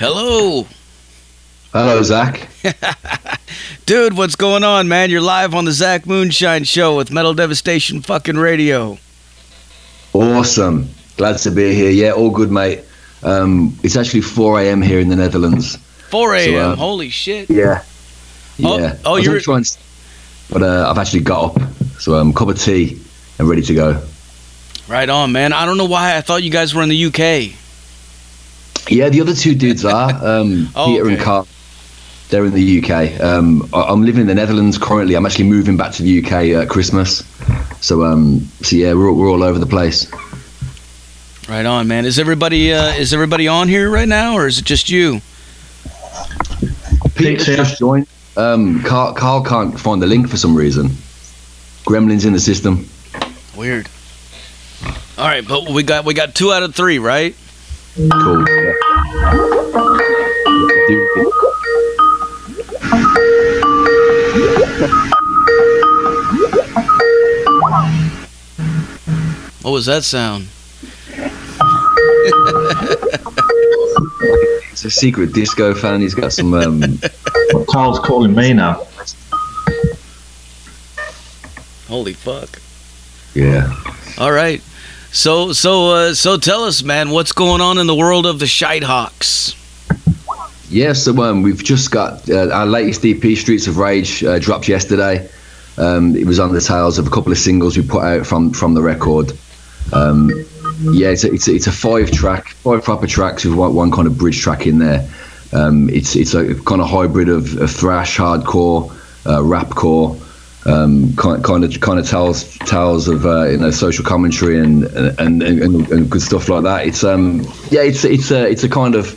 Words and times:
Hello. 0.00 0.66
Hello, 1.74 2.02
Zach. 2.02 2.48
Dude, 3.86 4.16
what's 4.16 4.34
going 4.34 4.64
on, 4.64 4.88
man? 4.88 5.10
You're 5.10 5.20
live 5.20 5.54
on 5.54 5.66
the 5.66 5.72
Zach 5.72 6.06
Moonshine 6.06 6.64
Show 6.64 6.96
with 6.96 7.10
Metal 7.10 7.34
Devastation 7.34 8.00
fucking 8.00 8.36
radio. 8.36 8.96
Awesome. 10.14 10.88
Glad 11.18 11.36
to 11.40 11.50
be 11.50 11.74
here. 11.74 11.90
Yeah, 11.90 12.12
all 12.12 12.30
good, 12.30 12.50
mate. 12.50 12.80
Um, 13.22 13.78
it's 13.82 13.94
actually 13.96 14.22
4 14.22 14.62
a.m. 14.62 14.80
here 14.80 15.00
in 15.00 15.10
the 15.10 15.16
Netherlands. 15.16 15.76
4 16.08 16.34
a.m. 16.34 16.50
So, 16.54 16.58
uh, 16.58 16.76
Holy 16.76 17.10
shit. 17.10 17.50
Yeah. 17.50 17.82
Oh, 18.64 18.78
Yeah. 18.78 18.96
oh, 19.04 19.16
you're- 19.16 19.42
and, 19.54 19.76
but 20.48 20.62
uh, 20.62 20.88
I've 20.90 20.96
actually 20.96 21.20
got 21.20 21.56
up, 21.56 21.62
so 22.00 22.14
um, 22.14 22.32
cup 22.32 22.48
of 22.48 22.58
tea 22.58 22.98
and 23.38 23.46
ready 23.46 23.60
to 23.62 23.74
go. 23.74 24.02
Right 24.88 25.10
on, 25.10 25.30
man. 25.32 25.52
I 25.52 25.66
don't 25.66 25.76
know 25.76 25.84
why 25.84 26.16
I 26.16 26.22
thought 26.22 26.42
you 26.42 26.50
guys 26.50 26.74
were 26.74 26.82
in 26.82 26.88
the 26.88 27.04
UK. 27.04 27.54
Yeah, 28.90 29.08
the 29.08 29.20
other 29.20 29.34
two 29.34 29.54
dudes 29.54 29.84
are 29.84 30.10
um, 30.24 30.68
Oh, 30.74 30.86
Peter 30.86 31.08
and. 31.08 31.18
Carl. 31.20 31.46
They're 32.28 32.44
in 32.44 32.52
the 32.54 32.80
UK. 32.82 33.20
Um, 33.20 33.68
I- 33.72 33.82
I'm 33.84 34.02
living 34.04 34.20
in 34.20 34.26
the 34.28 34.34
Netherlands 34.36 34.78
currently. 34.78 35.14
I'm 35.16 35.26
actually 35.26 35.48
moving 35.48 35.76
back 35.76 35.92
to 35.94 36.02
the 36.04 36.22
UK 36.24 36.32
at 36.62 36.68
Christmas. 36.68 37.24
So, 37.80 38.04
um, 38.04 38.40
so 38.62 38.76
yeah, 38.76 38.92
we're 38.94 39.08
all, 39.10 39.16
we're 39.16 39.28
all 39.30 39.42
over 39.42 39.58
the 39.58 39.66
place. 39.66 40.08
Right 41.48 41.66
on, 41.66 41.88
man. 41.88 42.04
Is 42.04 42.20
everybody 42.20 42.72
uh, 42.72 42.92
is 42.92 43.12
everybody 43.12 43.48
on 43.48 43.66
here 43.66 43.90
right 43.90 44.06
now, 44.06 44.34
or 44.34 44.46
is 44.46 44.58
it 44.58 44.64
just 44.64 44.88
you? 44.90 45.20
Peter's 47.16 47.46
just 47.46 47.78
joined. 47.80 48.06
Um, 48.36 48.82
Carl, 48.84 49.14
Carl 49.14 49.42
can't 49.42 49.78
find 49.78 50.00
the 50.00 50.06
link 50.06 50.28
for 50.28 50.36
some 50.36 50.54
reason. 50.54 50.88
Gremlins 51.84 52.24
in 52.24 52.32
the 52.32 52.38
system. 52.38 52.86
Weird. 53.56 53.88
All 55.18 55.26
right, 55.26 55.46
but 55.46 55.68
we 55.70 55.82
got 55.82 56.04
we 56.04 56.14
got 56.14 56.36
two 56.36 56.52
out 56.52 56.62
of 56.62 56.74
three, 56.74 57.00
right? 57.00 57.34
Cool. 57.96 58.44
Yeah. 58.48 58.72
Dude, 60.88 61.26
What 69.62 69.72
was 69.72 69.86
that 69.86 70.04
sound? 70.04 70.48
It's 74.72 74.84
a 74.84 74.90
secret 74.90 75.32
disco 75.34 75.74
fan. 75.74 76.00
He's 76.00 76.14
got 76.14 76.32
some. 76.32 76.54
Um, 76.54 76.82
Carl's 77.68 77.98
calling 77.98 78.34
me 78.34 78.52
now. 78.54 78.86
Holy 81.88 82.14
fuck! 82.14 82.60
yeah. 83.34 83.74
All 84.18 84.32
right. 84.32 84.62
So 85.12 85.52
so 85.52 85.90
uh, 85.90 86.14
so 86.14 86.36
tell 86.36 86.64
us, 86.64 86.84
man, 86.84 87.10
what's 87.10 87.32
going 87.32 87.60
on 87.60 87.78
in 87.78 87.88
the 87.88 87.94
world 87.94 88.26
of 88.26 88.38
the 88.38 88.46
Schytehawkes? 88.46 89.56
Yeah, 90.70 90.92
so 90.92 91.20
um, 91.22 91.42
we've 91.42 91.64
just 91.64 91.90
got 91.90 92.30
uh, 92.30 92.48
our 92.50 92.64
latest 92.64 93.04
EP, 93.04 93.36
Streets 93.36 93.66
of 93.66 93.76
Rage, 93.76 94.22
uh, 94.22 94.38
dropped 94.38 94.68
yesterday. 94.68 95.28
Um, 95.76 96.14
it 96.14 96.26
was 96.26 96.38
on 96.38 96.52
the 96.52 96.60
tails 96.60 96.98
of 96.98 97.08
a 97.08 97.10
couple 97.10 97.32
of 97.32 97.38
singles 97.38 97.76
we 97.76 97.84
put 97.84 98.04
out 98.04 98.24
from 98.24 98.52
from 98.52 98.74
the 98.74 98.82
record. 98.82 99.32
Um, 99.92 100.30
yeah, 100.92 101.08
it's 101.08 101.24
a, 101.24 101.32
it's 101.32 101.48
a, 101.48 101.54
it's 101.54 101.66
a 101.66 101.72
five 101.72 102.12
track, 102.12 102.48
five 102.48 102.84
proper 102.84 103.08
tracks 103.08 103.44
with 103.44 103.54
one, 103.54 103.74
one 103.74 103.90
kind 103.90 104.06
of 104.06 104.16
bridge 104.16 104.40
track 104.40 104.68
in 104.68 104.78
there. 104.78 105.08
Um, 105.52 105.90
it's 105.90 106.14
it's 106.14 106.34
a 106.34 106.54
kind 106.62 106.80
of 106.80 106.88
hybrid 106.88 107.28
of, 107.28 107.56
of 107.56 107.70
thrash, 107.70 108.16
hardcore, 108.16 108.90
uh, 109.26 109.40
rapcore. 109.40 110.20
Um, 110.66 111.16
kind, 111.16 111.42
kind 111.42 111.64
of 111.64 111.80
kind 111.80 111.98
of 111.98 112.06
tells 112.06 112.58
tales 112.58 113.08
of 113.08 113.24
uh, 113.24 113.46
you 113.48 113.56
know 113.56 113.70
social 113.70 114.04
commentary 114.04 114.60
and 114.60 114.84
and, 115.18 115.42
and, 115.42 115.90
and 115.90 116.10
good 116.10 116.20
stuff 116.20 116.50
like 116.50 116.64
that. 116.64 116.86
It's 116.86 117.02
um 117.02 117.40
yeah 117.70 117.80
it's 117.80 118.04
it's 118.04 118.30
a 118.30 118.46
it's 118.46 118.62
a 118.62 118.68
kind 118.68 118.94
of 118.94 119.14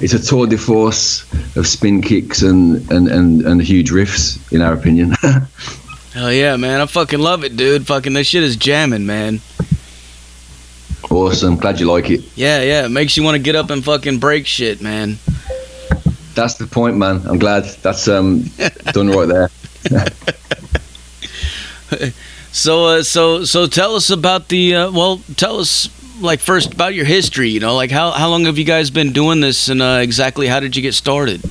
it's 0.00 0.14
a 0.14 0.18
tour 0.18 0.46
de 0.46 0.56
force 0.56 1.30
of 1.54 1.66
spin 1.66 2.00
kicks 2.00 2.40
and 2.42 2.90
and 2.90 3.08
and, 3.08 3.42
and 3.42 3.60
huge 3.62 3.90
riffs 3.90 4.40
in 4.52 4.62
our 4.62 4.72
opinion. 4.72 5.10
Hell 6.14 6.32
yeah, 6.32 6.56
man! 6.56 6.80
I 6.80 6.86
fucking 6.86 7.20
love 7.20 7.44
it, 7.44 7.58
dude. 7.58 7.86
Fucking 7.86 8.14
this 8.14 8.26
shit 8.26 8.42
is 8.42 8.56
jamming, 8.56 9.04
man. 9.04 9.40
awesome, 11.10 11.56
glad 11.56 11.78
you 11.78 11.92
like 11.92 12.08
it. 12.08 12.24
Yeah, 12.36 12.62
yeah. 12.62 12.86
It 12.86 12.90
makes 12.90 13.18
you 13.18 13.22
want 13.22 13.34
to 13.36 13.42
get 13.42 13.54
up 13.54 13.68
and 13.68 13.84
fucking 13.84 14.18
break 14.18 14.46
shit, 14.46 14.80
man. 14.80 15.18
That's 16.34 16.54
the 16.54 16.66
point, 16.66 16.96
man. 16.96 17.20
I'm 17.26 17.38
glad 17.38 17.64
that's 17.82 18.08
um 18.08 18.44
done 18.92 19.10
right 19.10 19.28
there. 19.28 19.50
So 22.56 22.86
uh, 22.86 23.02
so 23.02 23.44
so 23.44 23.66
tell 23.66 23.96
us 23.96 24.08
about 24.08 24.48
the 24.48 24.74
uh, 24.74 24.90
well, 24.90 25.20
tell 25.36 25.60
us 25.60 25.90
like 26.22 26.40
first 26.40 26.72
about 26.72 26.94
your 26.94 27.04
history. 27.04 27.50
You 27.50 27.60
know, 27.60 27.76
like 27.76 27.90
how 27.90 28.12
how 28.12 28.30
long 28.30 28.46
have 28.46 28.56
you 28.56 28.64
guys 28.64 28.88
been 28.90 29.12
doing 29.12 29.40
this, 29.42 29.68
and 29.68 29.82
uh, 29.82 29.98
exactly 30.00 30.46
how 30.46 30.58
did 30.58 30.74
you 30.74 30.80
get 30.80 30.94
started? 30.94 31.42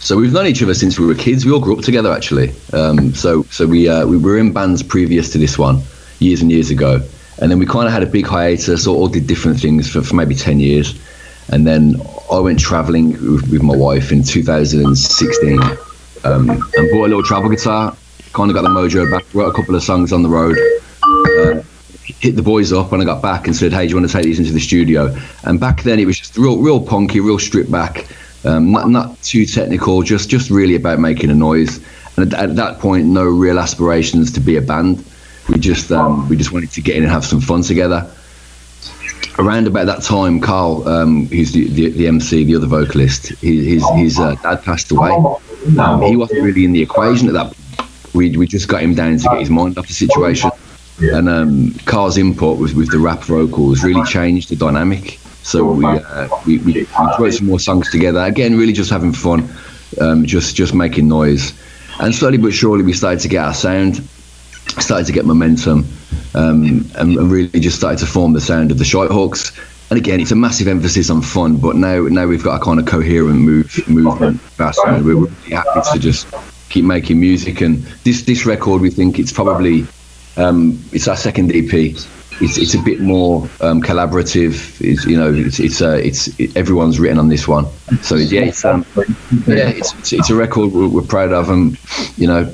So 0.00 0.16
we've 0.16 0.32
known 0.32 0.46
each 0.46 0.64
other 0.64 0.74
since 0.74 0.98
we 0.98 1.06
were 1.06 1.14
kids. 1.14 1.46
We 1.46 1.52
all 1.52 1.60
grew 1.60 1.76
up 1.76 1.84
together, 1.84 2.12
actually. 2.12 2.52
Um, 2.72 3.14
so 3.14 3.44
so 3.50 3.68
we 3.68 3.88
uh, 3.88 4.04
we 4.04 4.16
were 4.16 4.36
in 4.36 4.52
bands 4.52 4.82
previous 4.82 5.30
to 5.30 5.38
this 5.38 5.56
one, 5.56 5.80
years 6.18 6.42
and 6.42 6.50
years 6.50 6.70
ago, 6.70 7.00
and 7.40 7.48
then 7.48 7.60
we 7.60 7.66
kind 7.66 7.86
of 7.86 7.92
had 7.92 8.02
a 8.02 8.06
big 8.06 8.26
hiatus. 8.26 8.88
Or 8.88 8.96
all 8.96 9.06
did 9.06 9.28
different 9.28 9.60
things 9.60 9.88
for, 9.88 10.02
for 10.02 10.16
maybe 10.16 10.34
ten 10.34 10.58
years, 10.58 11.00
and 11.50 11.64
then 11.64 12.02
I 12.32 12.40
went 12.40 12.58
travelling 12.58 13.12
with, 13.12 13.48
with 13.48 13.62
my 13.62 13.76
wife 13.76 14.10
in 14.10 14.24
2016, 14.24 15.62
um, 16.24 16.50
and 16.50 16.90
bought 16.90 17.06
a 17.06 17.10
little 17.14 17.22
travel 17.22 17.48
guitar. 17.48 17.96
Kind 18.32 18.50
of 18.50 18.54
got 18.54 18.62
the 18.62 18.68
mojo 18.68 19.10
back. 19.10 19.24
Wrote 19.34 19.48
a 19.48 19.52
couple 19.52 19.74
of 19.74 19.82
songs 19.82 20.12
on 20.12 20.22
the 20.22 20.28
road. 20.28 20.56
Uh, 21.02 21.62
hit 22.20 22.36
the 22.36 22.42
boys 22.42 22.72
up 22.72 22.90
when 22.90 23.00
I 23.00 23.04
got 23.04 23.22
back 23.22 23.46
and 23.46 23.54
said, 23.54 23.72
"Hey, 23.72 23.86
do 23.86 23.90
you 23.90 23.96
want 23.96 24.08
to 24.08 24.12
take 24.12 24.24
these 24.24 24.38
into 24.38 24.52
the 24.52 24.60
studio?" 24.60 25.14
And 25.44 25.60
back 25.60 25.82
then 25.82 25.98
it 25.98 26.06
was 26.06 26.18
just 26.18 26.36
real, 26.36 26.58
real 26.58 26.80
punky, 26.80 27.20
real 27.20 27.38
stripped 27.38 27.70
back, 27.70 28.06
um, 28.44 28.72
not 28.72 28.88
not 28.88 29.20
too 29.22 29.44
technical, 29.46 30.02
just 30.02 30.28
just 30.28 30.50
really 30.50 30.74
about 30.74 30.98
making 30.98 31.30
a 31.30 31.34
noise. 31.34 31.80
And 32.16 32.32
at, 32.32 32.50
at 32.50 32.56
that 32.56 32.78
point, 32.78 33.06
no 33.06 33.24
real 33.24 33.58
aspirations 33.58 34.30
to 34.32 34.40
be 34.40 34.56
a 34.56 34.60
band. 34.62 35.04
We 35.48 35.58
just 35.58 35.90
um, 35.92 36.28
we 36.28 36.36
just 36.36 36.52
wanted 36.52 36.70
to 36.72 36.80
get 36.80 36.96
in 36.96 37.02
and 37.02 37.12
have 37.12 37.24
some 37.24 37.40
fun 37.40 37.62
together. 37.62 38.10
Around 39.38 39.66
about 39.66 39.86
that 39.86 40.02
time, 40.02 40.40
Carl, 40.40 40.86
um, 40.86 41.26
who's 41.26 41.52
the, 41.52 41.66
the, 41.68 41.88
the 41.90 42.06
MC, 42.06 42.44
the 42.44 42.54
other 42.56 42.66
vocalist, 42.66 43.28
his 43.40 43.64
his, 43.66 43.88
his 43.94 44.18
uh, 44.18 44.34
dad 44.42 44.62
passed 44.62 44.90
away. 44.90 45.10
He 46.06 46.16
wasn't 46.16 46.42
really 46.42 46.64
in 46.64 46.72
the 46.72 46.82
equation 46.82 47.28
at 47.28 47.34
that. 47.34 47.46
point. 47.46 47.56
We 48.14 48.36
we 48.36 48.46
just 48.46 48.68
got 48.68 48.82
him 48.82 48.94
down 48.94 49.18
to 49.18 49.24
get 49.24 49.40
his 49.40 49.50
mind 49.50 49.78
off 49.78 49.86
the 49.86 49.94
situation. 49.94 50.50
And 51.00 51.28
um, 51.28 51.74
Carl's 51.84 52.18
input 52.18 52.58
with, 52.58 52.74
with 52.74 52.90
the 52.90 52.98
rap 52.98 53.20
vocals 53.20 53.82
really 53.82 54.04
changed 54.04 54.50
the 54.50 54.56
dynamic. 54.56 55.18
So 55.42 55.72
we, 55.72 55.84
uh, 55.84 56.28
we, 56.46 56.58
we, 56.58 56.72
we 56.72 56.86
wrote 57.18 57.32
some 57.32 57.48
more 57.48 57.58
songs 57.58 57.90
together. 57.90 58.20
Again, 58.20 58.56
really 58.56 58.72
just 58.72 58.90
having 58.90 59.12
fun, 59.12 59.48
um, 60.00 60.24
just 60.24 60.54
just 60.54 60.74
making 60.74 61.08
noise. 61.08 61.52
And 61.98 62.14
slowly 62.14 62.38
but 62.38 62.52
surely, 62.52 62.84
we 62.84 62.92
started 62.92 63.20
to 63.20 63.28
get 63.28 63.44
our 63.44 63.54
sound, 63.54 63.96
started 64.78 65.06
to 65.06 65.12
get 65.12 65.24
momentum, 65.24 65.86
um, 66.34 66.88
and, 66.96 67.16
and 67.18 67.30
really 67.30 67.60
just 67.60 67.76
started 67.78 67.98
to 67.98 68.06
form 68.06 68.32
the 68.34 68.40
sound 68.40 68.70
of 68.70 68.78
the 68.78 68.84
Schytehawkes. 68.84 69.90
And 69.90 69.98
again, 69.98 70.20
it's 70.20 70.30
a 70.30 70.36
massive 70.36 70.68
emphasis 70.68 71.10
on 71.10 71.20
fun, 71.22 71.56
but 71.56 71.74
now 71.76 72.02
now 72.02 72.26
we've 72.26 72.44
got 72.44 72.60
a 72.60 72.64
kind 72.64 72.78
of 72.78 72.86
coherent 72.86 73.40
move 73.40 73.88
movement. 73.88 74.40
We're 74.58 75.00
really 75.00 75.30
happy 75.50 75.80
to 75.92 75.98
just 75.98 76.28
keep 76.72 76.84
making 76.84 77.20
music. 77.20 77.60
And 77.60 77.82
this 78.04 78.22
this 78.22 78.46
record, 78.46 78.82
we 78.82 78.90
think 78.90 79.18
it's 79.18 79.32
probably 79.32 79.86
um, 80.36 80.82
it's 80.92 81.06
our 81.06 81.16
second 81.16 81.52
EP. 81.54 81.94
It's, 82.40 82.58
it's 82.58 82.74
a 82.74 82.82
bit 82.82 83.00
more 83.00 83.42
um, 83.60 83.82
collaborative. 83.82 84.80
It's, 84.80 85.04
you 85.04 85.16
know, 85.16 85.32
it's 85.32 85.60
it's, 85.60 85.80
uh, 85.82 86.00
it's 86.02 86.28
it, 86.40 86.56
everyone's 86.56 86.98
written 86.98 87.18
on 87.18 87.28
this 87.28 87.46
one. 87.46 87.66
So 88.02 88.16
yeah, 88.16 88.42
it's 88.42 88.64
um, 88.64 88.84
yeah, 89.46 89.68
it's, 89.68 89.92
it's 89.94 90.12
it's 90.12 90.30
a 90.30 90.34
record 90.34 90.72
we're, 90.72 90.88
we're 90.88 91.02
proud 91.02 91.32
of, 91.32 91.50
and 91.50 91.78
you 92.16 92.26
know, 92.26 92.52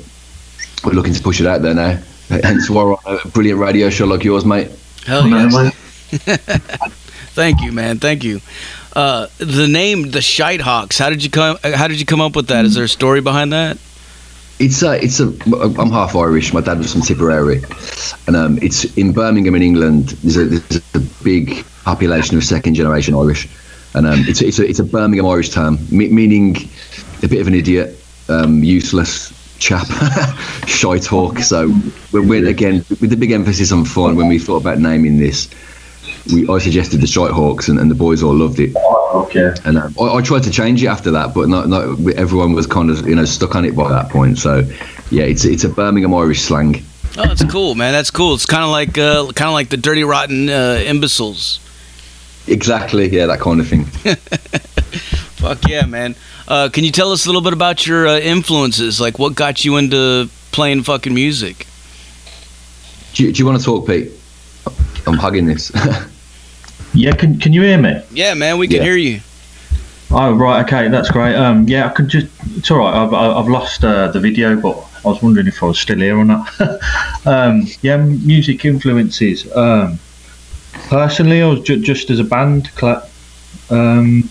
we're 0.83 0.93
looking 0.93 1.13
to 1.13 1.23
push 1.23 1.39
it 1.39 1.47
out 1.47 1.61
there 1.61 1.73
now. 1.73 1.99
Hence 2.27 2.69
why 2.69 2.83
we're 2.83 2.93
on 3.05 3.19
a 3.25 3.27
brilliant 3.29 3.59
radio 3.59 3.89
show 3.89 4.05
like 4.05 4.23
yours, 4.23 4.45
mate. 4.45 4.69
Hell 5.05 5.27
yeah! 5.27 5.69
Thank 7.31 7.61
you, 7.61 7.71
man. 7.71 7.99
Thank 7.99 8.23
you. 8.23 8.41
Uh, 8.93 9.27
the 9.37 9.67
name, 9.67 10.11
the 10.11 10.19
Schytehawkes. 10.19 10.99
How 10.99 11.09
did 11.09 11.23
you 11.23 11.29
come? 11.29 11.57
How 11.63 11.87
did 11.87 11.99
you 11.99 12.05
come 12.05 12.21
up 12.21 12.35
with 12.35 12.47
that? 12.47 12.65
Is 12.65 12.75
there 12.75 12.83
a 12.83 12.89
story 12.89 13.21
behind 13.21 13.53
that? 13.53 13.77
It's 14.59 14.83
a, 14.83 15.01
it's 15.01 15.21
a. 15.21 15.27
I'm 15.63 15.89
half 15.89 16.15
Irish. 16.17 16.53
My 16.53 16.59
dad 16.59 16.79
was 16.79 16.91
from 16.91 17.01
Tipperary, 17.01 17.61
and 18.27 18.35
um, 18.35 18.59
it's 18.61 18.83
in 18.97 19.13
Birmingham 19.13 19.55
in 19.55 19.61
England. 19.61 20.09
There's 20.21 20.35
a, 20.35 20.45
there's 20.45 20.95
a 20.95 21.23
big 21.23 21.65
population 21.85 22.35
of 22.35 22.43
second 22.43 22.73
generation 22.73 23.15
Irish, 23.15 23.47
and 23.95 24.05
um, 24.05 24.19
it's 24.27 24.41
it's 24.41 24.59
a, 24.59 24.67
it's 24.67 24.79
a 24.79 24.83
Birmingham 24.83 25.27
Irish 25.27 25.49
term, 25.51 25.77
me- 25.89 26.09
meaning 26.09 26.57
a 27.23 27.27
bit 27.29 27.39
of 27.39 27.47
an 27.47 27.53
idiot, 27.53 27.97
um, 28.27 28.61
useless 28.61 29.31
chap, 29.59 29.87
shitehawk. 30.67 31.41
So 31.41 31.69
we're, 32.11 32.27
we're 32.27 32.47
again 32.49 32.83
with 32.99 33.11
the 33.11 33.17
big 33.17 33.31
emphasis 33.31 33.71
on 33.71 33.85
fun. 33.85 34.17
When 34.17 34.27
we 34.27 34.39
thought 34.39 34.57
about 34.57 34.79
naming 34.79 35.19
this, 35.19 35.49
we 36.33 36.47
I 36.47 36.59
suggested 36.59 37.01
the 37.01 37.07
Schytehawkes, 37.07 37.69
and, 37.69 37.79
and 37.79 37.89
the 37.89 37.95
boys 37.95 38.23
all 38.23 38.33
loved 38.33 38.59
it. 38.59 38.75
Okay. 38.75 39.53
And 39.65 39.77
um, 39.77 39.95
I, 39.99 40.15
I 40.15 40.21
tried 40.21 40.43
to 40.43 40.51
change 40.51 40.83
it 40.83 40.87
after 40.87 41.11
that, 41.11 41.33
but 41.33 41.49
not, 41.49 41.67
not 41.67 41.83
everyone 42.15 42.53
was 42.53 42.67
kind 42.67 42.89
of 42.89 43.07
you 43.07 43.15
know 43.15 43.25
stuck 43.25 43.55
on 43.55 43.65
it 43.65 43.75
by 43.75 43.89
that 43.89 44.09
point. 44.09 44.37
So 44.37 44.59
yeah, 45.11 45.23
it's 45.23 45.45
it's 45.45 45.63
a 45.63 45.69
Birmingham 45.69 46.13
Irish 46.13 46.41
slang. 46.41 46.83
Oh, 47.17 47.23
that's 47.23 47.43
cool, 47.45 47.75
man. 47.75 47.91
That's 47.91 48.11
cool. 48.11 48.35
It's 48.35 48.45
kind 48.45 48.63
of 48.63 48.69
like 48.69 48.97
uh, 48.97 49.31
kind 49.33 49.49
of 49.49 49.53
like 49.53 49.69
the 49.69 49.77
dirty 49.77 50.03
rotten 50.03 50.49
uh, 50.49 50.81
imbeciles. 50.85 51.59
Exactly, 52.47 53.09
yeah, 53.09 53.27
that 53.27 53.39
kind 53.39 53.59
of 53.59 53.67
thing. 53.67 53.85
Fuck 55.39 55.67
yeah, 55.67 55.85
man. 55.85 56.15
Uh, 56.47 56.69
can 56.71 56.83
you 56.83 56.91
tell 56.91 57.11
us 57.11 57.25
a 57.25 57.29
little 57.29 57.41
bit 57.41 57.53
about 57.53 57.85
your 57.85 58.07
uh, 58.07 58.19
influences? 58.19 58.99
Like, 58.99 59.19
what 59.19 59.35
got 59.35 59.63
you 59.63 59.77
into 59.77 60.29
playing 60.51 60.83
fucking 60.83 61.13
music? 61.13 61.67
Do 63.13 63.23
you, 63.23 63.31
do 63.31 63.39
you 63.39 63.45
want 63.45 63.59
to 63.59 63.63
talk, 63.63 63.87
Pete? 63.87 64.11
I'm 65.05 65.17
hugging 65.17 65.45
this. 65.45 65.71
Yeah, 66.93 67.11
can 67.15 67.39
can 67.39 67.53
you 67.53 67.61
hear 67.61 67.77
me? 67.77 68.01
Yeah, 68.11 68.33
man, 68.33 68.57
we 68.57 68.67
can 68.67 68.77
Yeah. 68.77 68.83
hear 68.83 68.97
you. 68.97 69.21
Oh 70.11 70.33
right, 70.33 70.65
okay, 70.65 70.87
that's 70.89 71.09
great. 71.11 71.35
Um, 71.35 71.67
yeah, 71.67 71.85
I 71.85 71.89
could 71.89 72.07
just. 72.07 72.27
It's 72.57 72.71
all 72.71 72.79
right. 72.79 72.93
I've 72.93 73.13
I- 73.13 73.39
I've 73.39 73.47
lost 73.47 73.83
uh, 73.83 74.07
the 74.11 74.19
video, 74.19 74.55
but 74.59 74.83
I 75.05 75.07
was 75.09 75.21
wondering 75.21 75.47
if 75.47 75.61
I 75.61 75.67
was 75.67 75.79
still 75.79 75.99
here 75.99 76.17
or 76.17 76.25
not. 76.25 76.49
um, 77.25 77.67
yeah, 77.81 77.97
music 77.97 78.65
influences. 78.65 79.45
Um, 79.55 79.99
personally, 80.89 81.41
or 81.43 81.57
ju- 81.57 81.79
just 81.79 82.09
as 82.09 82.19
a 82.19 82.23
band. 82.23 82.71
cla- 82.75 83.03
Um, 83.69 84.27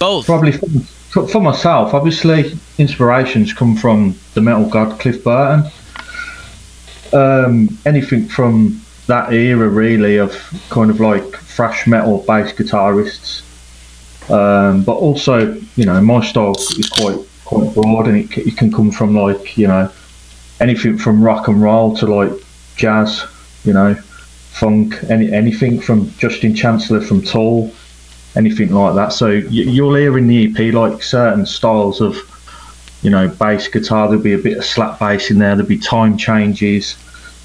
Both. 0.00 0.26
probably 0.26 0.50
for, 0.52 0.66
for, 1.10 1.28
for 1.28 1.40
myself, 1.40 1.94
obviously, 1.94 2.58
inspirations 2.78 3.52
come 3.52 3.76
from 3.76 4.16
the 4.34 4.40
metal 4.40 4.68
god 4.68 4.98
Cliff 4.98 5.22
Burton. 5.22 5.70
Um, 7.12 7.78
anything 7.86 8.26
from 8.28 8.83
that 9.06 9.32
era, 9.32 9.68
really, 9.68 10.16
of 10.16 10.32
kind 10.70 10.90
of 10.90 11.00
like 11.00 11.24
thrash 11.36 11.86
metal 11.86 12.18
bass 12.26 12.52
guitarists. 12.52 13.42
Um, 14.30 14.82
but 14.84 14.94
also, 14.94 15.54
you 15.76 15.84
know, 15.84 16.00
my 16.00 16.24
style 16.24 16.54
is 16.56 16.88
quite 16.88 17.18
quite 17.44 17.74
broad, 17.74 18.06
and 18.08 18.16
it, 18.16 18.38
it 18.38 18.56
can 18.56 18.72
come 18.72 18.90
from 18.90 19.14
like 19.14 19.56
you 19.56 19.66
know 19.66 19.90
anything 20.60 20.96
from 20.96 21.22
rock 21.22 21.48
and 21.48 21.60
roll 21.62 21.96
to 21.96 22.06
like 22.06 22.32
jazz, 22.76 23.24
you 23.64 23.72
know, 23.72 23.94
funk, 23.94 24.96
any 25.10 25.32
anything 25.32 25.80
from 25.80 26.10
Justin 26.16 26.54
Chancellor 26.54 27.00
from 27.00 27.22
Tool 27.22 27.72
anything 28.36 28.72
like 28.72 28.94
that. 28.94 29.12
So 29.12 29.28
y- 29.28 29.46
you'll 29.48 29.94
hear 29.94 30.18
in 30.18 30.26
the 30.26 30.46
EP 30.46 30.74
like 30.74 31.02
certain 31.02 31.46
styles 31.46 32.00
of, 32.00 32.16
you 33.02 33.10
know, 33.10 33.28
bass 33.28 33.68
guitar. 33.68 34.08
There'll 34.08 34.22
be 34.22 34.32
a 34.32 34.38
bit 34.38 34.58
of 34.58 34.64
slap 34.64 34.98
bass 34.98 35.30
in 35.30 35.38
there. 35.38 35.54
There'll 35.54 35.68
be 35.68 35.78
time 35.78 36.16
changes, 36.16 36.96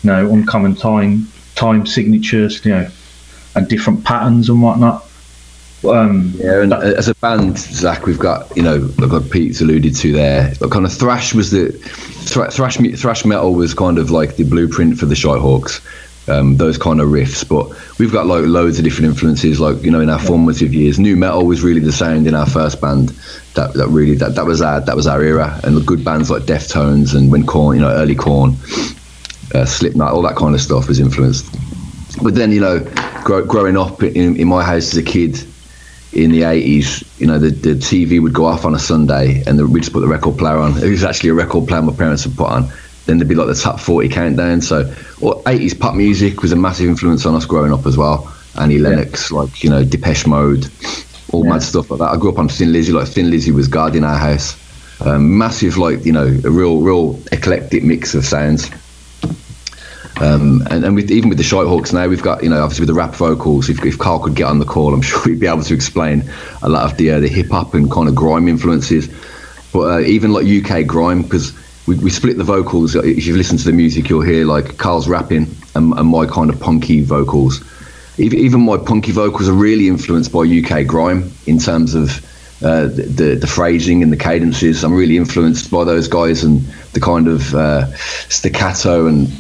you 0.04 0.10
know, 0.10 0.32
uncommon 0.34 0.76
time 0.76 1.28
time 1.60 1.86
signatures, 1.86 2.64
you 2.66 2.72
know, 2.72 2.88
and 3.56 3.68
different 3.68 4.06
patterns 4.06 4.50
and 4.50 4.62
whatnot. 4.62 5.06
Um, 5.88 6.34
Yeah, 6.38 6.62
and 6.62 6.74
as 6.74 7.08
a 7.08 7.16
band, 7.16 7.58
Zach, 7.58 8.06
we've 8.06 8.20
got 8.20 8.56
you 8.56 8.64
know, 8.64 8.90
like 8.98 9.30
Pete's 9.30 9.62
alluded 9.62 9.96
to 9.98 10.12
there. 10.12 10.54
But 10.60 10.72
kind 10.72 10.86
of 10.86 10.94
thrash 10.94 11.34
was 11.34 11.52
the 11.52 11.72
thra- 11.72 12.52
thrash 12.52 12.80
me- 12.80 12.94
thrash 12.94 13.26
metal 13.26 13.54
was 13.54 13.74
kind 13.74 13.98
of 13.98 14.10
like 14.10 14.38
the 14.38 14.44
blueprint 14.44 14.98
for 14.98 15.06
the 15.06 15.16
Schytehawkes. 15.16 15.82
Um, 16.28 16.58
those 16.58 16.78
kind 16.78 17.02
of 17.02 17.10
riffs, 17.10 17.48
but 17.48 17.66
we've 17.98 18.12
got 18.12 18.28
like 18.28 18.46
loads 18.46 18.78
of 18.78 18.84
different 18.84 19.10
influences. 19.10 19.60
Like 19.60 19.82
you 19.82 19.90
know, 19.90 20.00
in 20.00 20.10
our 20.10 20.20
formative 20.20 20.74
years, 20.76 21.00
nu 21.00 21.16
metal 21.16 21.46
was 21.46 21.64
really 21.64 21.80
the 21.80 21.92
sound 21.92 22.28
in 22.28 22.36
our 22.36 22.46
first 22.46 22.80
band. 22.80 23.10
That 23.56 23.74
that 23.74 23.88
really 23.88 24.16
that, 24.18 24.36
that 24.36 24.46
was 24.46 24.62
our 24.62 24.80
that 24.82 24.96
was 24.96 25.08
our 25.08 25.24
era, 25.24 25.60
and 25.64 25.76
the 25.76 25.82
good 25.82 26.06
bands 26.06 26.30
like 26.30 26.44
Deftones 26.44 27.16
and 27.16 27.32
when 27.32 27.48
Korn, 27.48 27.78
you 27.78 27.82
know, 27.82 27.90
early 27.90 28.16
Korn, 28.16 28.58
uh, 29.54 29.66
Slipknot, 29.66 30.14
all 30.14 30.22
that 30.24 30.36
kind 30.36 30.56
of 30.56 30.62
stuff 30.62 30.88
was 30.88 31.00
influenced. 31.00 31.46
But 32.24 32.36
then 32.36 32.52
you 32.52 32.60
know, 32.60 32.80
grow, 33.24 33.46
growing 33.46 33.78
up 33.78 34.04
in, 34.04 34.36
in 34.36 34.48
my 34.48 34.64
house 34.64 34.92
as 34.92 34.98
a 34.98 35.04
kid, 35.04 35.44
in 36.12 36.32
the 36.32 36.42
80s, 36.42 37.20
you 37.20 37.28
know, 37.28 37.38
the, 37.38 37.52
the 37.52 37.76
TV 37.76 38.22
would 38.22 38.34
go 38.34 38.46
off 38.46 38.66
on 38.66 38.74
a 38.74 38.80
Sunday 38.80 39.44
and 39.46 39.60
the, 39.60 39.68
we'd 39.68 39.82
just 39.82 39.94
put 39.94 40.00
the 40.00 40.08
record 40.08 40.38
player 40.38 40.58
on. 40.58 40.76
It 40.82 40.90
was 40.90 41.04
actually 41.04 41.30
a 41.30 41.34
record 41.36 41.68
player 41.68 41.82
my 41.82 41.94
parents 41.94 42.24
had 42.24 42.36
put 42.36 42.50
on. 42.50 42.68
Then 43.06 43.18
there'd 43.20 43.28
be 43.28 43.36
like 43.36 43.48
the 43.48 43.54
top 43.56 43.80
40 43.80 44.10
countdown. 44.10 44.62
So, 44.62 44.92
or 45.22 45.42
80s 45.44 45.80
pop 45.80 45.96
music 45.96 46.42
was 46.42 46.52
a 46.52 46.56
massive 46.56 46.88
influence 46.90 47.26
on 47.26 47.36
us 47.36 47.46
growing 47.46 47.72
up 47.72 47.86
as 47.86 47.96
well. 47.98 48.34
Annie 48.60 48.80
Lennox, 48.80 49.32
like, 49.32 49.64
you 49.64 49.70
know, 49.70 49.84
Depeche 49.84 50.26
Mode, 50.26 50.68
all 51.32 51.44
Yeah. 51.44 51.52
mad 51.52 51.64
stuff 51.64 51.92
like 51.92 52.00
that. 52.00 52.10
I 52.10 52.18
grew 52.18 52.32
up 52.32 52.40
on 52.40 52.50
Thin 52.50 52.74
Lizzy, 52.74 52.92
like 52.92 53.08
Thin 53.08 53.30
Lizzy 53.30 53.52
was 53.52 53.68
guarding 53.68 54.04
our 54.04 54.18
house. 54.18 54.58
Um, 55.02 55.38
massive, 55.38 55.78
like, 55.78 56.06
you 56.06 56.12
know, 56.12 56.26
a 56.26 56.50
real, 56.50 56.82
real 56.82 57.20
eclectic 57.32 57.84
mix 57.84 58.16
of 58.16 58.26
sounds. 58.26 58.70
Um, 60.20 60.62
and, 60.70 60.84
and 60.84 60.96
with, 60.96 61.12
even 61.12 61.30
with 61.30 61.38
the 61.38 61.44
Schytehawkes 61.44 61.94
now, 61.94 62.08
we've 62.08 62.22
got, 62.22 62.44
you 62.44 62.50
know, 62.50 62.62
obviously 62.62 62.84
with 62.84 62.90
the 62.90 62.94
rap 62.94 63.16
vocals, 63.16 63.70
if, 63.70 63.84
if 63.86 63.98
Carl 63.98 64.20
could 64.20 64.36
get 64.36 64.48
on 64.48 64.60
the 64.60 64.66
call, 64.66 64.94
I'm 64.94 65.02
sure 65.04 65.24
he'd 65.24 65.40
be 65.40 65.48
able 65.48 65.64
to 65.64 65.74
explain 65.74 66.30
a 66.62 66.70
lot 66.70 66.92
of 66.92 66.98
the, 66.98 67.12
uh, 67.12 67.20
the 67.20 67.30
hip 67.30 67.50
hop 67.50 67.74
and 67.74 67.90
kind 67.90 68.10
of 68.10 68.16
grime 68.16 68.48
influences. 68.48 69.08
But 69.72 69.80
uh, 69.80 70.00
even 70.02 70.34
like 70.34 70.46
UK 70.46 70.86
grime, 70.86 71.22
because 71.22 71.54
we, 71.88 71.96
we 71.96 72.10
split 72.10 72.38
the 72.38 72.44
vocals. 72.44 72.96
If 72.96 73.26
you've 73.26 73.38
listened 73.38 73.60
to 73.60 73.66
the 73.66 73.74
music, 73.74 74.10
you'll 74.10 74.22
hear 74.22 74.46
like 74.46 74.78
Carl's 74.78 75.08
rapping 75.08 75.48
and, 75.76 75.94
and 75.94 76.08
my 76.08 76.26
kind 76.26 76.50
of 76.50 76.60
punky 76.60 77.02
vocals. 77.02 77.64
Even, 78.18 78.62
my 78.62 78.78
punky 78.78 79.14
vocals 79.14 79.48
are 79.48 79.54
really 79.54 79.88
influenced 79.88 80.34
by 80.34 80.42
UK 80.42 80.86
grime 80.86 81.32
in 81.48 81.58
terms 81.58 81.96
of 81.96 82.26
uh, 82.62 82.88
the, 82.88 83.04
the 83.04 83.36
the 83.36 83.48
phrasing 83.48 84.04
and 84.04 84.12
the 84.12 84.18
cadences. 84.18 84.84
I'm 84.84 84.94
really 84.94 85.16
influenced 85.16 85.72
by 85.72 85.86
those 85.86 86.10
guys 86.10 86.44
and 86.44 86.60
the 86.92 87.00
kind 87.00 87.30
of 87.30 87.56
uh, 87.56 87.86
staccato 87.96 89.08
and 89.08 89.32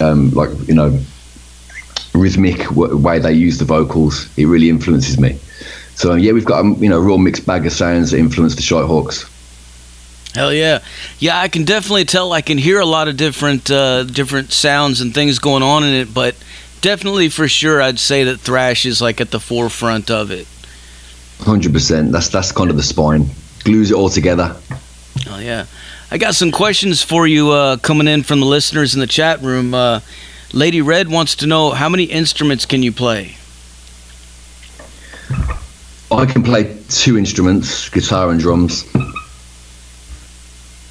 um, 0.00 0.30
like 0.30 0.50
you 0.68 0.74
know 0.74 0.98
rhythmic 2.14 2.58
w- 2.68 2.96
way 2.96 3.18
they 3.18 3.32
use 3.32 3.58
the 3.58 3.64
vocals. 3.64 4.28
It 4.36 4.46
really 4.46 4.68
influences 4.68 5.18
me. 5.18 5.38
So 5.94 6.14
yeah, 6.14 6.32
we've 6.32 6.44
got 6.44 6.60
um, 6.60 6.82
you 6.82 6.88
know 6.88 6.98
a 6.98 7.02
real 7.02 7.18
mixed 7.18 7.46
bag 7.46 7.66
of 7.66 7.72
sounds 7.72 8.10
that 8.10 8.18
influence 8.18 8.54
the 8.56 8.62
Schytehawkes. 8.62 9.28
Hell 10.34 10.52
yeah, 10.52 10.78
yeah! 11.18 11.40
I 11.40 11.48
can 11.48 11.64
definitely 11.64 12.04
tell. 12.04 12.32
I 12.32 12.40
can 12.40 12.56
hear 12.56 12.78
a 12.78 12.86
lot 12.86 13.08
of 13.08 13.16
different, 13.16 13.68
uh, 13.68 14.04
different 14.04 14.52
sounds 14.52 15.00
and 15.00 15.12
things 15.12 15.40
going 15.40 15.64
on 15.64 15.82
in 15.82 15.92
it, 15.92 16.14
but 16.14 16.36
definitely 16.80 17.28
for 17.28 17.48
sure, 17.48 17.82
I'd 17.82 17.98
say 17.98 18.24
that 18.24 18.38
thrash 18.38 18.86
is 18.86 19.02
like 19.02 19.20
at 19.20 19.32
the 19.32 19.40
forefront 19.40 20.10
of 20.10 20.30
it. 20.30 20.46
Hundred 21.40 21.72
percent. 21.72 22.12
That's 22.12 22.28
that's 22.28 22.52
kind 22.52 22.70
of 22.70 22.76
the 22.76 22.82
spine. 22.82 23.26
Glues 23.64 23.90
it 23.90 23.94
all 23.94 24.08
together. 24.08 24.56
Oh 25.28 25.40
yeah, 25.40 25.66
I 26.12 26.18
got 26.18 26.34
some 26.34 26.50
questions 26.50 27.04
for 27.04 27.28
you 27.28 27.52
uh, 27.52 27.76
coming 27.76 28.08
in 28.08 28.24
from 28.24 28.40
the 28.40 28.46
listeners 28.46 28.94
in 28.94 29.00
the 29.00 29.06
chat 29.06 29.40
room. 29.42 29.72
Uh, 29.72 30.00
Lady 30.52 30.82
Red 30.82 31.08
wants 31.08 31.36
to 31.36 31.46
know 31.46 31.70
how 31.70 31.88
many 31.88 32.02
instruments 32.02 32.66
can 32.66 32.82
you 32.82 32.90
play? 32.90 33.36
I 36.10 36.26
can 36.26 36.42
play 36.42 36.76
two 36.88 37.16
instruments, 37.16 37.88
guitar 37.88 38.30
and 38.30 38.40
drums. 38.40 38.92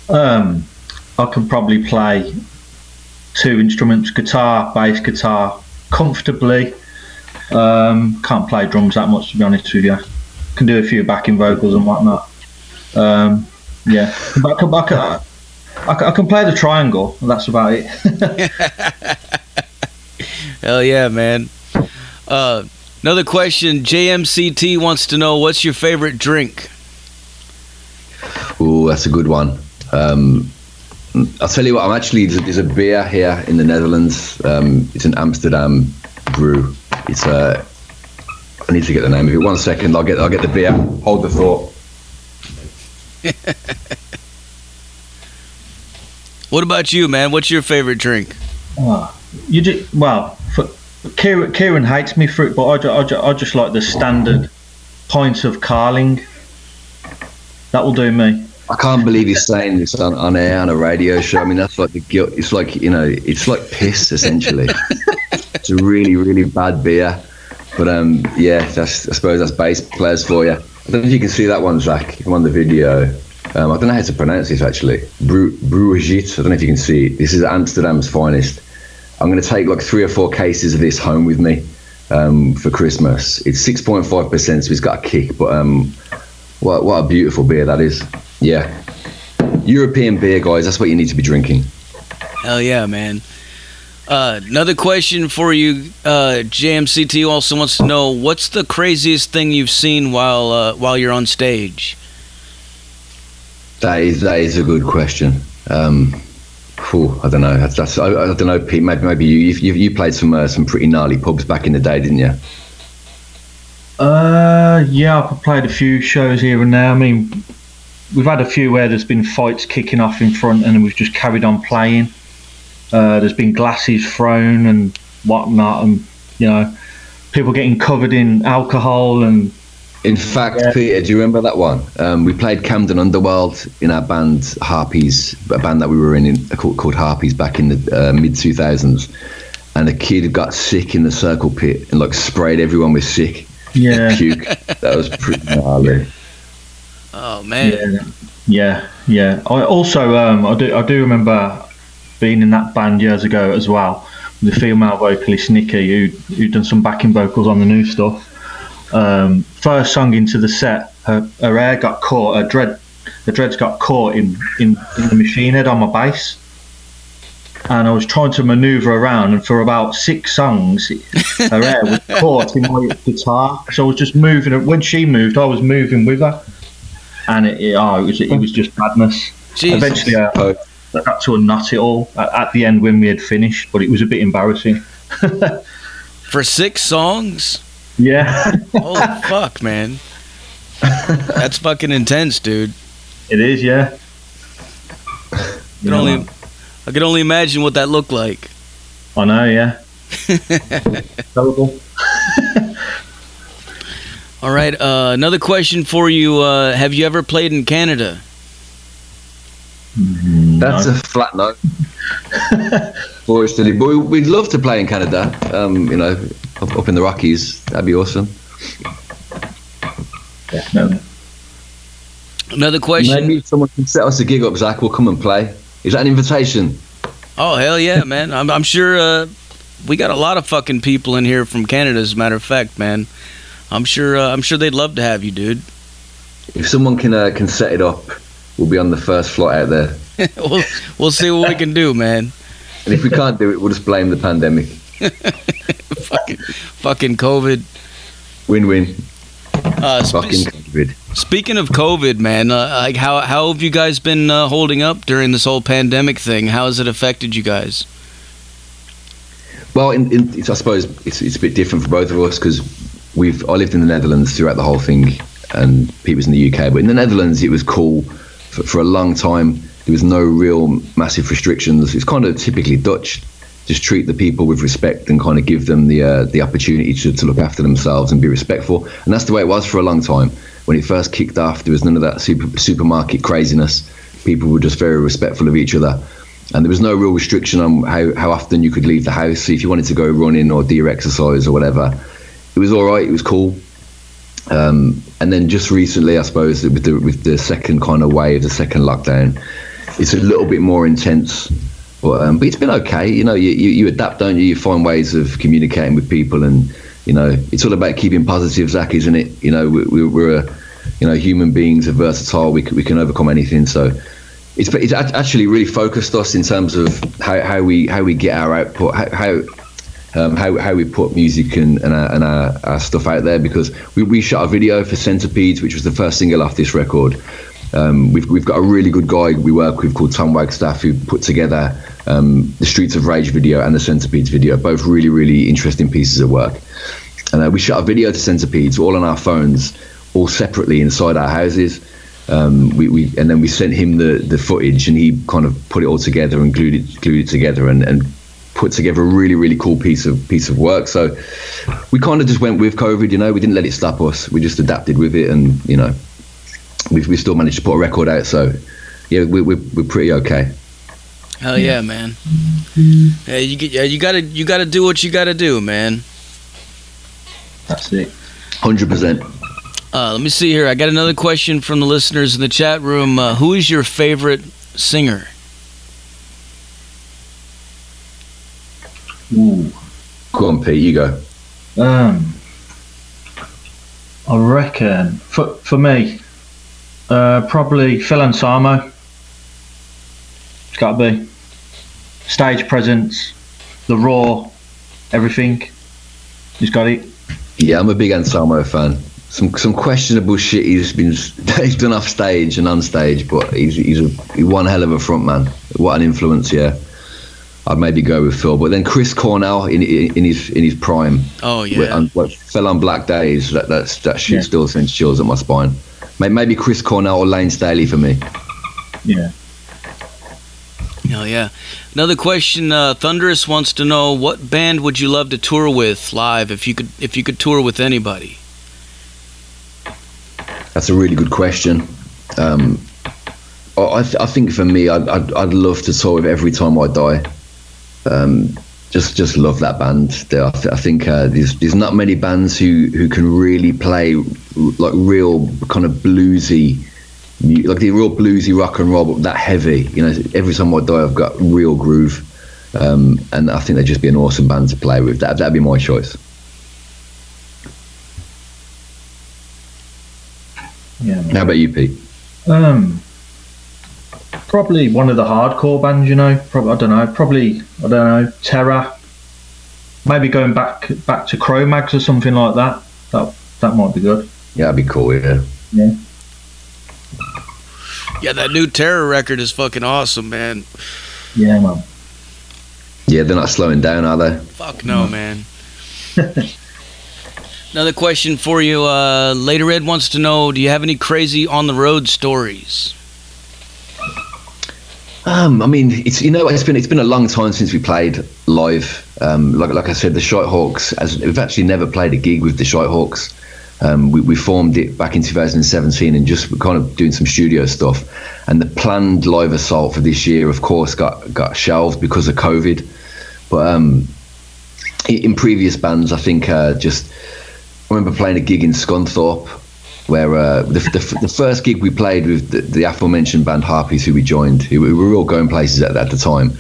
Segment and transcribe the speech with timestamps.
[0.08, 0.64] Um,
[1.18, 2.34] I can probably play
[3.34, 6.74] two instruments: guitar, bass guitar, comfortably.
[7.52, 9.98] Um, can't play drums that much, to be honest with you.
[10.56, 12.30] Can do a few backing vocals and whatnot.
[12.96, 13.46] Um,
[13.86, 17.18] yeah, I can, I, can, I, can, I can play the triangle.
[17.22, 17.86] and That's about it.
[20.62, 21.50] Hell yeah, man.
[22.28, 22.64] Uh,
[23.02, 23.80] another question.
[23.80, 26.70] JMCT wants to know what's your favorite drink?
[28.60, 29.58] Oh, that's a good one.
[29.92, 30.52] Um,
[31.42, 31.86] I'll tell you what.
[31.86, 34.44] I'm actually there's a, there's a beer here in the Netherlands.
[34.46, 35.94] Um, it's an Amsterdam
[36.34, 36.76] brew.
[37.08, 37.66] It's a.
[38.68, 39.38] I need to get the name of it.
[39.38, 39.96] One second.
[39.96, 40.72] I'll get I'll get the beer.
[40.72, 41.74] Hold the thought.
[46.50, 47.32] What about you, man?
[47.32, 48.36] What's your favorite drink?
[48.80, 49.16] Oh,
[49.48, 50.68] you just well, for,
[51.16, 53.82] Kieran, Kieran hates me for it, but I, ju- I, ju- I just like the
[53.82, 54.50] standard
[55.10, 56.22] pints of Carling.
[57.72, 58.48] That will do me.
[58.68, 61.40] I can't believe he's saying this on, on air on a radio show.
[61.40, 62.32] I mean, that's like the guilt.
[62.34, 64.70] It's like you know, it's like piss essentially.
[65.54, 67.22] it's a really, really bad beer.
[67.78, 70.58] But um, yeah, that's I suppose that's bass players for you.
[70.90, 72.26] I don't know if you can see that one, Zach.
[72.26, 73.04] I'm on the video.
[73.54, 75.04] Um, I don't know how to pronounce this actually.
[75.22, 75.56] Bru.
[75.56, 77.10] I don't know if you can see.
[77.10, 78.60] This is Amsterdam's finest.
[79.22, 81.64] I'm going to take like three or four cases of this home with me
[82.10, 83.40] um, for Christmas.
[83.46, 85.38] It's 6.5 percent, so it's got a kick.
[85.38, 85.94] But um,
[86.60, 88.04] what what a beautiful beer that is.
[88.42, 88.84] Yeah.
[89.66, 90.66] European beer, guys.
[90.66, 91.66] That's what you need to be drinking.
[92.42, 93.22] Hell yeah, man.
[94.10, 99.52] Uh, another question for you, uh, JMCT also wants to know what's the craziest thing
[99.52, 101.96] you've seen while uh, while you're on stage.
[103.82, 105.42] That is that is a good question.
[105.70, 106.20] Um,
[106.90, 107.56] phew, I don't know.
[107.56, 108.82] That's, that's I, I don't know, Pete.
[108.82, 111.80] Maybe, maybe you you, you played some uh, some pretty gnarly pubs back in the
[111.80, 112.34] day, didn't you?
[114.00, 116.90] Uh, yeah, I've played a few shows here and there.
[116.90, 117.44] I mean,
[118.16, 121.14] we've had a few where there's been fights kicking off in front, and we've just
[121.14, 122.08] carried on playing.
[122.92, 126.06] Uh, there's been glasses thrown and whatnot, and
[126.40, 126.74] you know,
[127.32, 129.52] people getting covered in alcohol and.
[130.06, 130.72] In fact, Yeah.
[130.72, 131.82] Peter, do you remember that one?
[132.00, 136.26] Um, we played Camden Underworld in our band Harpies, a band that we were in,
[136.26, 139.10] in called, called Harpies back in the uh, mid 2000s.
[139.76, 143.46] And a kid got sick in the circle pit and like sprayed everyone with sick
[143.74, 144.46] Yeah, puke.
[144.80, 146.08] that was pretty gnarly.
[147.14, 148.00] Oh man, yeah,
[148.48, 149.42] yeah, yeah.
[149.48, 151.62] I also, um, I do, I do remember
[152.20, 154.08] being in that band years ago as well.
[154.42, 158.26] The female vocalist Nikki, who who done some backing vocals on the new stuff.
[158.94, 162.80] Um, first song into the set, her, her hair got caught, her dread,
[163.26, 166.38] her dreads got caught in, in, in the machine head on my bass.
[167.70, 170.88] And I was trying to manoeuvre around, and for about six songs,
[171.38, 173.64] her hair was caught in my guitar.
[173.74, 174.66] So I was just moving.
[174.66, 176.42] When she moved, I was moving with her,
[177.28, 179.32] and it, it, oh, it was it was just madness.
[179.56, 179.78] Jesus.
[179.78, 180.56] Eventually, I, Oh.
[180.56, 183.90] I had to unknot it all at, the end when we had finished, but it
[183.90, 184.80] was a bit embarrassing.
[186.30, 187.64] for six songs.
[187.98, 190.00] Yeah, Holy fuck, man.
[190.80, 192.74] That's fucking intense, dude.
[193.30, 193.62] it is.
[193.62, 193.98] Yeah.
[195.32, 196.28] I can only,
[196.88, 198.50] I can only imagine what that looked like.
[199.18, 199.46] I know.
[199.46, 199.82] Yeah.
[201.34, 201.80] Terrible.
[204.42, 206.40] All right, uh, another question for you.
[206.40, 208.22] Uh, have you ever played in Canada?
[209.96, 211.54] That's a flat no.
[213.26, 215.32] Fortunately, but we- we'd love to play in Canada.
[215.54, 216.18] Um, you know,
[216.62, 218.28] up, up in the Rockies, that'd be awesome.
[220.50, 221.00] Definitely.
[222.52, 223.28] Another question.
[223.28, 224.82] Maybe someone can set us a gig up, Zach.
[224.82, 225.54] We'll come and play.
[225.84, 226.78] Is that an invitation?
[227.38, 228.34] Oh hell yeah, man!
[228.34, 229.28] I'm, I'm sure uh,
[229.88, 232.00] we got a lot of fucking people in here from Canada.
[232.00, 233.06] As a matter of fact, man,
[233.72, 235.60] I'm sure uh, I'm sure they'd love to have you, dude.
[236.56, 238.04] If someone can uh, can set it up,
[238.60, 239.96] we'll be on the first flight out there.
[240.38, 240.64] we'll
[240.98, 242.32] we'll see what we can do, man.
[242.86, 244.66] And if we can't do it, we'll just blame the pandemic.
[244.68, 247.64] fucking fucking COVID.
[248.48, 248.96] Win-win.
[249.54, 251.16] Uh, sp- Fucking COVID.
[251.16, 255.06] speaking of COVID, man, uh, like how how have you guys been uh, holding up
[255.06, 256.48] during this whole pandemic thing?
[256.48, 257.86] How has it affected you guys?
[259.76, 262.40] Well, in, in, it's, I suppose it's, it's a bit different for both of us
[262.40, 262.60] because
[263.16, 265.14] we've I lived in the Netherlands throughout the whole thing,
[265.54, 266.74] and Pete was in the UK.
[266.74, 268.04] But in the Netherlands, it was cool
[268.50, 269.62] for, for a long time.
[269.86, 271.96] There was no real massive restrictions.
[271.96, 273.22] It's kind of typically Dutch.
[273.66, 276.94] Just treat the people with respect and kind of give them the uh, the opportunity
[276.94, 278.86] to, to look after themselves and be respectful.
[279.06, 280.32] And that's the way it was for a long time.
[280.66, 283.90] When it first kicked off, there was none of that super, supermarket craziness.
[284.24, 286.02] People were just very respectful of each other
[286.54, 289.42] and there was no real restriction on how, how often you could leave the house.
[289.42, 291.94] So if you wanted to go running or do your exercise or whatever,
[292.56, 293.08] it was all right.
[293.08, 293.56] It was cool.
[294.52, 298.44] Um, and then just recently, I suppose with the with the second kind of wave,
[298.44, 299.40] the second lockdown,
[300.00, 301.50] it's a little bit more intense.
[302.02, 303.08] But, um, but it's been okay.
[303.08, 304.44] You know, you, you, you adapt, don't you?
[304.44, 306.74] You find ways of communicating with people, and
[307.06, 309.44] you know, it's all about keeping positive, Zach, isn't it?
[309.44, 310.56] You know, we, we, we're a,
[311.00, 312.52] you know, human beings are versatile.
[312.52, 313.66] We can, we can overcome anything.
[313.66, 313.92] So
[314.56, 318.38] it's it's actually really focused us in terms of how, how we how we get
[318.38, 319.42] our output, how how,
[320.16, 323.40] um, how, how we put music and, and, our, and our, our stuff out there
[323.40, 326.74] because we, we shot a video for Centipedes, which was the first single off this
[326.74, 327.22] record.
[327.74, 330.94] Um, we've, we've got a really good guy we work with called Tom Wagstaff who
[330.94, 335.48] put together um, the Streets of Rage video and the Centipedes video, both really, really
[335.48, 336.60] interesting pieces of work.
[337.32, 339.78] And uh, we shot a video to Centipedes all on our phones,
[340.16, 341.86] all separately inside our houses.
[342.28, 345.70] Um, we, we and then we sent him the, the footage, and he kind of
[345.70, 348.06] put it all together and glued it glued it together and, and
[348.60, 350.88] put together a really really cool piece of piece of work.
[350.88, 351.16] So
[351.92, 353.32] we kind of just went with COVID, you know.
[353.32, 354.30] We didn't let it stop us.
[354.30, 355.94] We just adapted with it, and you know,
[356.92, 358.26] we we still managed to put a record out.
[358.26, 358.52] So
[359.10, 360.52] yeah, we, we we're pretty okay.
[361.40, 362.16] Hell yeah, man.
[363.26, 366.04] Yeah, you get, yeah, you gotta you gotta do what you gotta do, man.
[367.68, 368.12] That's it.
[368.60, 369.22] Hundred percent.
[369.94, 370.68] Uh, let me see here.
[370.68, 373.18] I got another question from the listeners in the chat room.
[373.18, 374.44] Uh, who is your favorite
[374.76, 375.28] singer?
[379.34, 379.72] Ooh.
[380.32, 380.82] Go on, Pete.
[380.82, 381.22] You go.
[381.78, 382.34] Um,
[384.28, 386.20] I reckon for for me,
[387.10, 388.92] uh, probably Phil Anselmo.
[390.70, 391.30] It's got to be
[392.28, 393.34] stage presence,
[393.88, 394.50] the raw,
[395.12, 395.68] everything.
[396.58, 397.06] He's got it.
[397.58, 398.98] Yeah, I'm a big Anselmo fan.
[399.30, 401.12] Some some questionable shit he's been
[401.58, 404.92] he's done off stage and on stage, but he's he's a he's one hell of
[404.92, 405.46] a front man.
[405.78, 406.76] What an influence, yeah.
[407.70, 411.22] I'd maybe go with Phil, but then Chris Cornell in in his in his prime.
[411.44, 411.96] Oh Where- yeah.
[411.98, 413.52] and what fell on black days.
[413.52, 414.42] That that's, that shit Yeah.
[414.42, 415.72] still sends chills up my spine.
[416.20, 418.18] May- Maybe Chris Cornell or Layne Staley for me.
[419.06, 419.32] Yeah.
[421.08, 421.50] Hell yeah.
[421.94, 422.72] Another question.
[422.72, 426.68] Uh, Thunderous wants to know what band would you love to tour with live if
[426.68, 428.38] you could if you could tour with anybody.
[430.74, 431.88] That's a really good question.
[432.38, 432.80] Um,
[433.78, 436.52] I, I th- I think for me, I'd, I'd, I'd love to tour with Every
[436.52, 437.24] Time I Die.
[438.06, 438.58] Um,
[438.92, 440.10] just just love that band.
[440.30, 443.72] They- I, th- I think uh, there's there's not many bands who, who can really
[443.74, 444.16] play
[444.56, 446.78] like real kind of bluesy,
[447.42, 449.82] like the real bluesy rock and roll, but that heavy.
[449.94, 452.26] You know, Every Time I Die, I've got real groove,
[452.80, 455.20] um, and I think they'd just be an awesome band to play with.
[455.20, 456.18] That that'd be my choice.
[461.02, 461.22] Yeah.
[461.32, 461.92] How about you, Pete?
[462.48, 463.00] Um,
[464.32, 466.42] probably one of the hardcore bands, you know.
[466.50, 467.14] Probably I don't know.
[467.14, 468.32] Probably I don't know.
[468.42, 468.94] Terror.
[470.06, 472.82] Maybe going back back to Cro-Mags or something like that.
[473.12, 474.30] That that might be good.
[474.56, 475.14] Yeah, that'd be cool.
[475.14, 475.42] Yeah.
[478.22, 480.64] Yeah, that new Terror record is fucking awesome, man.
[481.36, 481.84] Yeah, man.
[483.08, 484.38] Yeah, they're not slowing down, are they?
[484.38, 485.46] Fuck no, man.
[487.72, 488.84] Another question for you.
[488.84, 492.94] Uh, Lady Red wants to know: Do you have any crazy on the road stories?
[495.30, 497.78] Um, I mean, it's you know, it's been it's been a long time since we
[497.78, 499.06] played live.
[499.22, 500.98] Um, like like I said, the Schytehawkes.
[500.98, 503.36] As we've actually never played a gig with the Schytehawkes.
[503.84, 507.68] Um, we, we formed it back in 2017 and just kind of doing some studio
[507.68, 508.10] stuff.
[508.50, 512.36] And the planned live assault for this year, of course, got got shelved because of
[512.36, 512.88] COVID.
[513.52, 514.08] But um,
[515.08, 517.06] in previous bands, I think uh, just
[517.92, 519.48] I remember playing a gig in Scunthorpe
[520.10, 524.06] where uh, the, the, the first gig we played with the, the aforementioned band Harpies,
[524.06, 526.52] who we joined, who we were all going places at, at the time,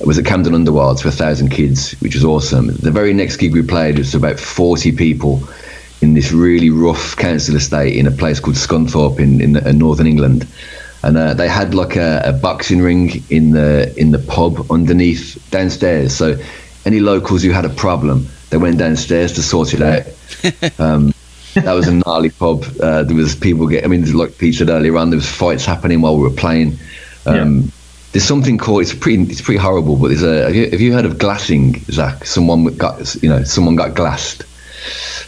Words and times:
was 0.00 0.18
at 0.18 0.24
Camden 0.24 0.54
Underworld 0.54 1.00
for 1.00 1.08
a 1.08 1.12
thousand 1.12 1.50
kids, 1.50 1.92
which 2.00 2.14
was 2.14 2.24
awesome. 2.24 2.68
The 2.68 2.90
very 2.90 3.12
next 3.12 3.36
gig 3.36 3.52
we 3.52 3.62
played 3.62 3.98
was 3.98 4.14
about 4.14 4.38
40 4.38 4.92
people 4.92 5.42
in 6.00 6.14
this 6.14 6.32
really 6.32 6.70
rough 6.70 7.16
council 7.16 7.56
estate 7.56 7.96
in 7.96 8.06
a 8.06 8.10
place 8.10 8.40
called 8.40 8.56
Scunthorpe 8.56 9.18
in, 9.18 9.40
in, 9.40 9.56
uh 9.56 9.72
northern 9.72 10.06
England. 10.06 10.46
And 11.02 11.16
uh, 11.16 11.34
they 11.34 11.48
had 11.48 11.74
like 11.74 11.96
a, 11.96 12.22
a 12.24 12.32
boxing 12.32 12.80
ring 12.80 13.22
in 13.30 13.50
the 13.50 13.92
in 13.96 14.10
the 14.10 14.18
pub 14.18 14.70
underneath 14.70 15.38
downstairs. 15.50 16.14
So 16.16 16.36
any 16.86 17.00
locals 17.00 17.42
who 17.42 17.50
had 17.50 17.64
a 17.64 17.70
problem, 17.70 18.26
they 18.50 18.56
went 18.56 18.78
downstairs 18.78 19.32
to 19.34 19.42
sort 19.42 19.74
it 19.74 19.82
out. 19.82 20.02
Um, 20.78 21.13
that 21.54 21.72
was 21.72 21.88
a 21.88 21.94
gnarly 21.94 22.30
pub. 22.30 22.64
Uh, 22.80 23.02
there 23.04 23.16
was 23.16 23.34
people 23.34 23.66
get. 23.66 23.84
I 23.84 23.88
mean, 23.88 24.10
like 24.16 24.38
Pete 24.38 24.54
said 24.56 24.68
earlier 24.70 24.96
on, 24.96 25.10
there 25.10 25.16
was 25.16 25.28
fights 25.28 25.64
happening 25.64 26.00
while 26.00 26.16
we 26.16 26.22
were 26.22 26.30
playing. 26.34 26.78
Um, 27.26 27.72
There's 28.12 28.24
something 28.24 28.58
called. 28.58 28.82
It's 28.82 28.94
pretty. 28.94 29.22
It's 29.24 29.40
pretty 29.40 29.58
horrible. 29.60 29.96
But 29.96 30.08
there's 30.08 30.22
a. 30.22 30.44
Have 30.44 30.54
you, 30.54 30.70
have 30.70 30.80
you 30.80 30.92
heard 30.92 31.04
of 31.04 31.18
glassing, 31.18 31.80
Zach? 31.84 32.24
Someone 32.24 32.64
got. 32.76 33.14
You 33.22 33.28
know, 33.28 33.44
someone 33.44 33.76
got 33.76 33.94
glassed. 33.94 34.44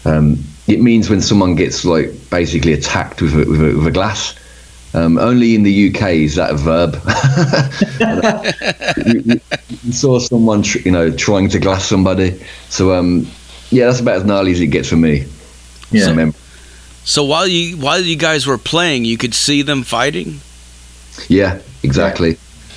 Um, 0.04 0.38
it 0.68 0.80
means 0.80 1.08
when 1.08 1.20
someone 1.20 1.54
gets 1.54 1.84
like 1.84 2.10
basically 2.30 2.72
attacked 2.72 3.22
with 3.22 3.34
a, 3.34 3.48
with 3.50 3.60
a, 3.60 3.76
with 3.76 3.86
a 3.86 3.90
glass. 3.90 4.34
Um, 4.94 5.18
only 5.18 5.54
in 5.54 5.62
the 5.62 5.90
UK 5.90 6.02
is 6.12 6.36
that 6.36 6.52
a 6.52 6.56
verb. 6.56 6.94
you 9.82 9.92
saw 9.92 10.18
someone, 10.18 10.62
tr- 10.62 10.78
you 10.78 10.90
know, 10.90 11.10
trying 11.14 11.50
to 11.50 11.58
glass 11.58 11.84
somebody. 11.84 12.40
So, 12.70 12.94
um, 12.94 13.26
yeah, 13.70 13.86
that's 13.86 14.00
about 14.00 14.16
as 14.16 14.24
gnarly 14.24 14.52
as 14.52 14.60
it 14.60 14.68
gets 14.68 14.88
for 14.88 14.96
me. 14.96 15.26
Yeah. 15.90 16.04
Some 16.06 16.16
mem- 16.16 16.34
So 17.04 17.24
while 17.24 17.46
you 17.46 17.76
while 17.76 18.00
you 18.00 18.16
guys 18.16 18.46
were 18.46 18.58
playing, 18.58 19.04
you 19.04 19.16
could 19.16 19.34
see 19.34 19.62
them 19.62 19.82
fighting. 19.84 20.40
yeah, 21.28 21.58
exactly. 21.82 22.36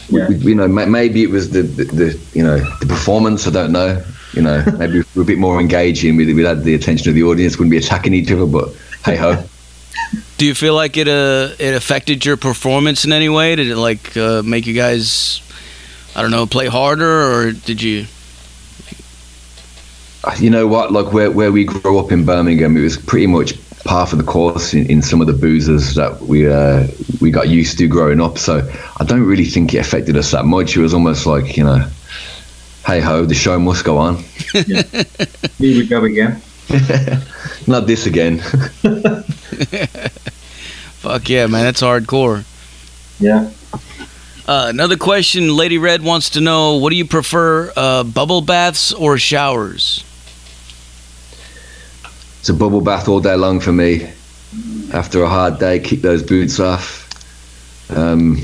Yeah. 0.10 0.28
We, 0.30 0.36
we- 0.38 0.46
you 0.52 0.56
know, 0.56 0.68
ma- 0.68 0.86
maybe 0.86 1.24
it 1.24 1.30
was 1.30 1.50
the, 1.52 1.62
the, 1.64 1.84
the, 1.86 2.20
you 2.34 2.44
know, 2.44 2.58
the 2.80 2.86
performance. 2.86 3.48
I 3.48 3.52
don't 3.52 3.72
know. 3.72 4.02
You 4.34 4.42
know, 4.44 4.64
maybe 4.78 5.00
we 5.00 5.06
we're 5.16 5.24
a 5.24 5.26
bit 5.26 5.38
more 5.40 5.60
engaging. 5.60 6.16
We, 6.18 6.32
we 6.34 6.44
had 6.44 6.64
the 6.64 6.76
attention 6.76 7.10
of 7.10 7.16
the 7.16 7.24
audience. 7.24 7.58
Wouldn't 7.58 7.72
be 7.72 7.78
attacking 7.78 8.14
each 8.14 8.32
other, 8.32 8.46
but 8.46 8.70
hey 9.06 9.16
ho. 9.16 9.44
Do 10.38 10.46
you 10.46 10.56
feel 10.56 10.74
like 10.76 10.96
it 10.98 11.08
uh 11.08 11.50
it 11.60 11.74
affected 11.76 12.26
your 12.26 12.38
performance 12.38 13.06
in 13.06 13.12
any 13.14 13.30
way? 13.30 13.56
Did 13.56 13.68
it 13.68 13.76
like 13.76 14.16
uh, 14.18 14.42
make 14.44 14.66
you 14.68 14.74
guys, 14.74 15.42
I 16.16 16.22
don't 16.22 16.32
know, 16.32 16.46
play 16.46 16.68
harder, 16.68 17.06
or 17.32 17.52
did 17.52 17.82
you? 17.82 18.06
You 20.40 20.50
know 20.50 20.68
what? 20.68 20.92
Like 20.92 21.14
where 21.14 21.32
where 21.32 21.52
we 21.52 21.64
grew 21.66 22.00
up 22.00 22.12
in 22.12 22.26
Birmingham, 22.26 22.78
it 22.78 22.82
was 22.82 22.98
pretty 22.98 23.28
much 23.28 23.54
par 23.84 24.06
for 24.06 24.18
the 24.18 24.24
course 24.24 24.74
in, 24.74 24.86
in 24.88 25.02
some 25.02 25.22
of 25.22 25.28
the 25.28 25.34
boozers 25.34 25.96
that 25.96 26.22
we 26.22 26.48
uh, 26.48 26.88
we 27.22 27.32
got 27.32 27.48
used 27.50 27.78
to 27.78 27.88
growing 27.88 28.22
up. 28.22 28.38
So 28.38 28.70
I 29.00 29.04
don't 29.06 29.24
really 29.24 29.46
think 29.46 29.74
it 29.74 29.78
affected 29.78 30.18
us 30.18 30.32
that 30.32 30.46
much. 30.46 30.76
It 30.76 30.82
was 30.82 30.94
almost 30.94 31.26
like 31.26 31.58
you 31.58 31.64
know, 31.64 31.88
hey 32.86 33.00
ho, 33.00 33.26
the 33.26 33.36
show 33.36 33.58
must 33.60 33.86
go 33.86 33.98
on. 33.98 34.18
Here 34.54 34.84
we 35.60 35.88
go 35.88 36.04
again. 36.04 36.42
Not 37.68 37.88
this 37.88 38.06
again. 38.06 38.40
Fuck 41.00 41.30
yeah, 41.30 41.48
man, 41.48 41.64
that's 41.64 41.82
hardcore. 41.82 42.44
Yeah. 43.20 43.52
Uh, 44.48 44.68
another 44.70 44.98
question, 44.98 45.56
Lady 45.56 45.78
Red 45.78 46.02
wants 46.04 46.32
to 46.32 46.42
know: 46.42 46.78
What 46.78 46.90
do 46.90 46.96
you 46.96 47.06
prefer, 47.06 47.72
uh, 47.76 48.04
bubble 48.04 48.42
baths 48.42 48.92
or 48.94 49.18
showers? 49.18 50.04
It's 52.40 52.50
a 52.50 52.54
bubble 52.54 52.82
bath 52.82 53.10
all 53.10 53.20
day 53.20 53.36
long 53.36 53.60
for 53.60 53.74
me. 53.74 54.10
After 54.94 55.22
a 55.24 55.30
hard 55.30 55.60
day, 55.60 55.80
kick 55.80 56.02
those 56.02 56.24
boots 56.24 56.60
off. 56.60 57.06
Um, 57.92 58.36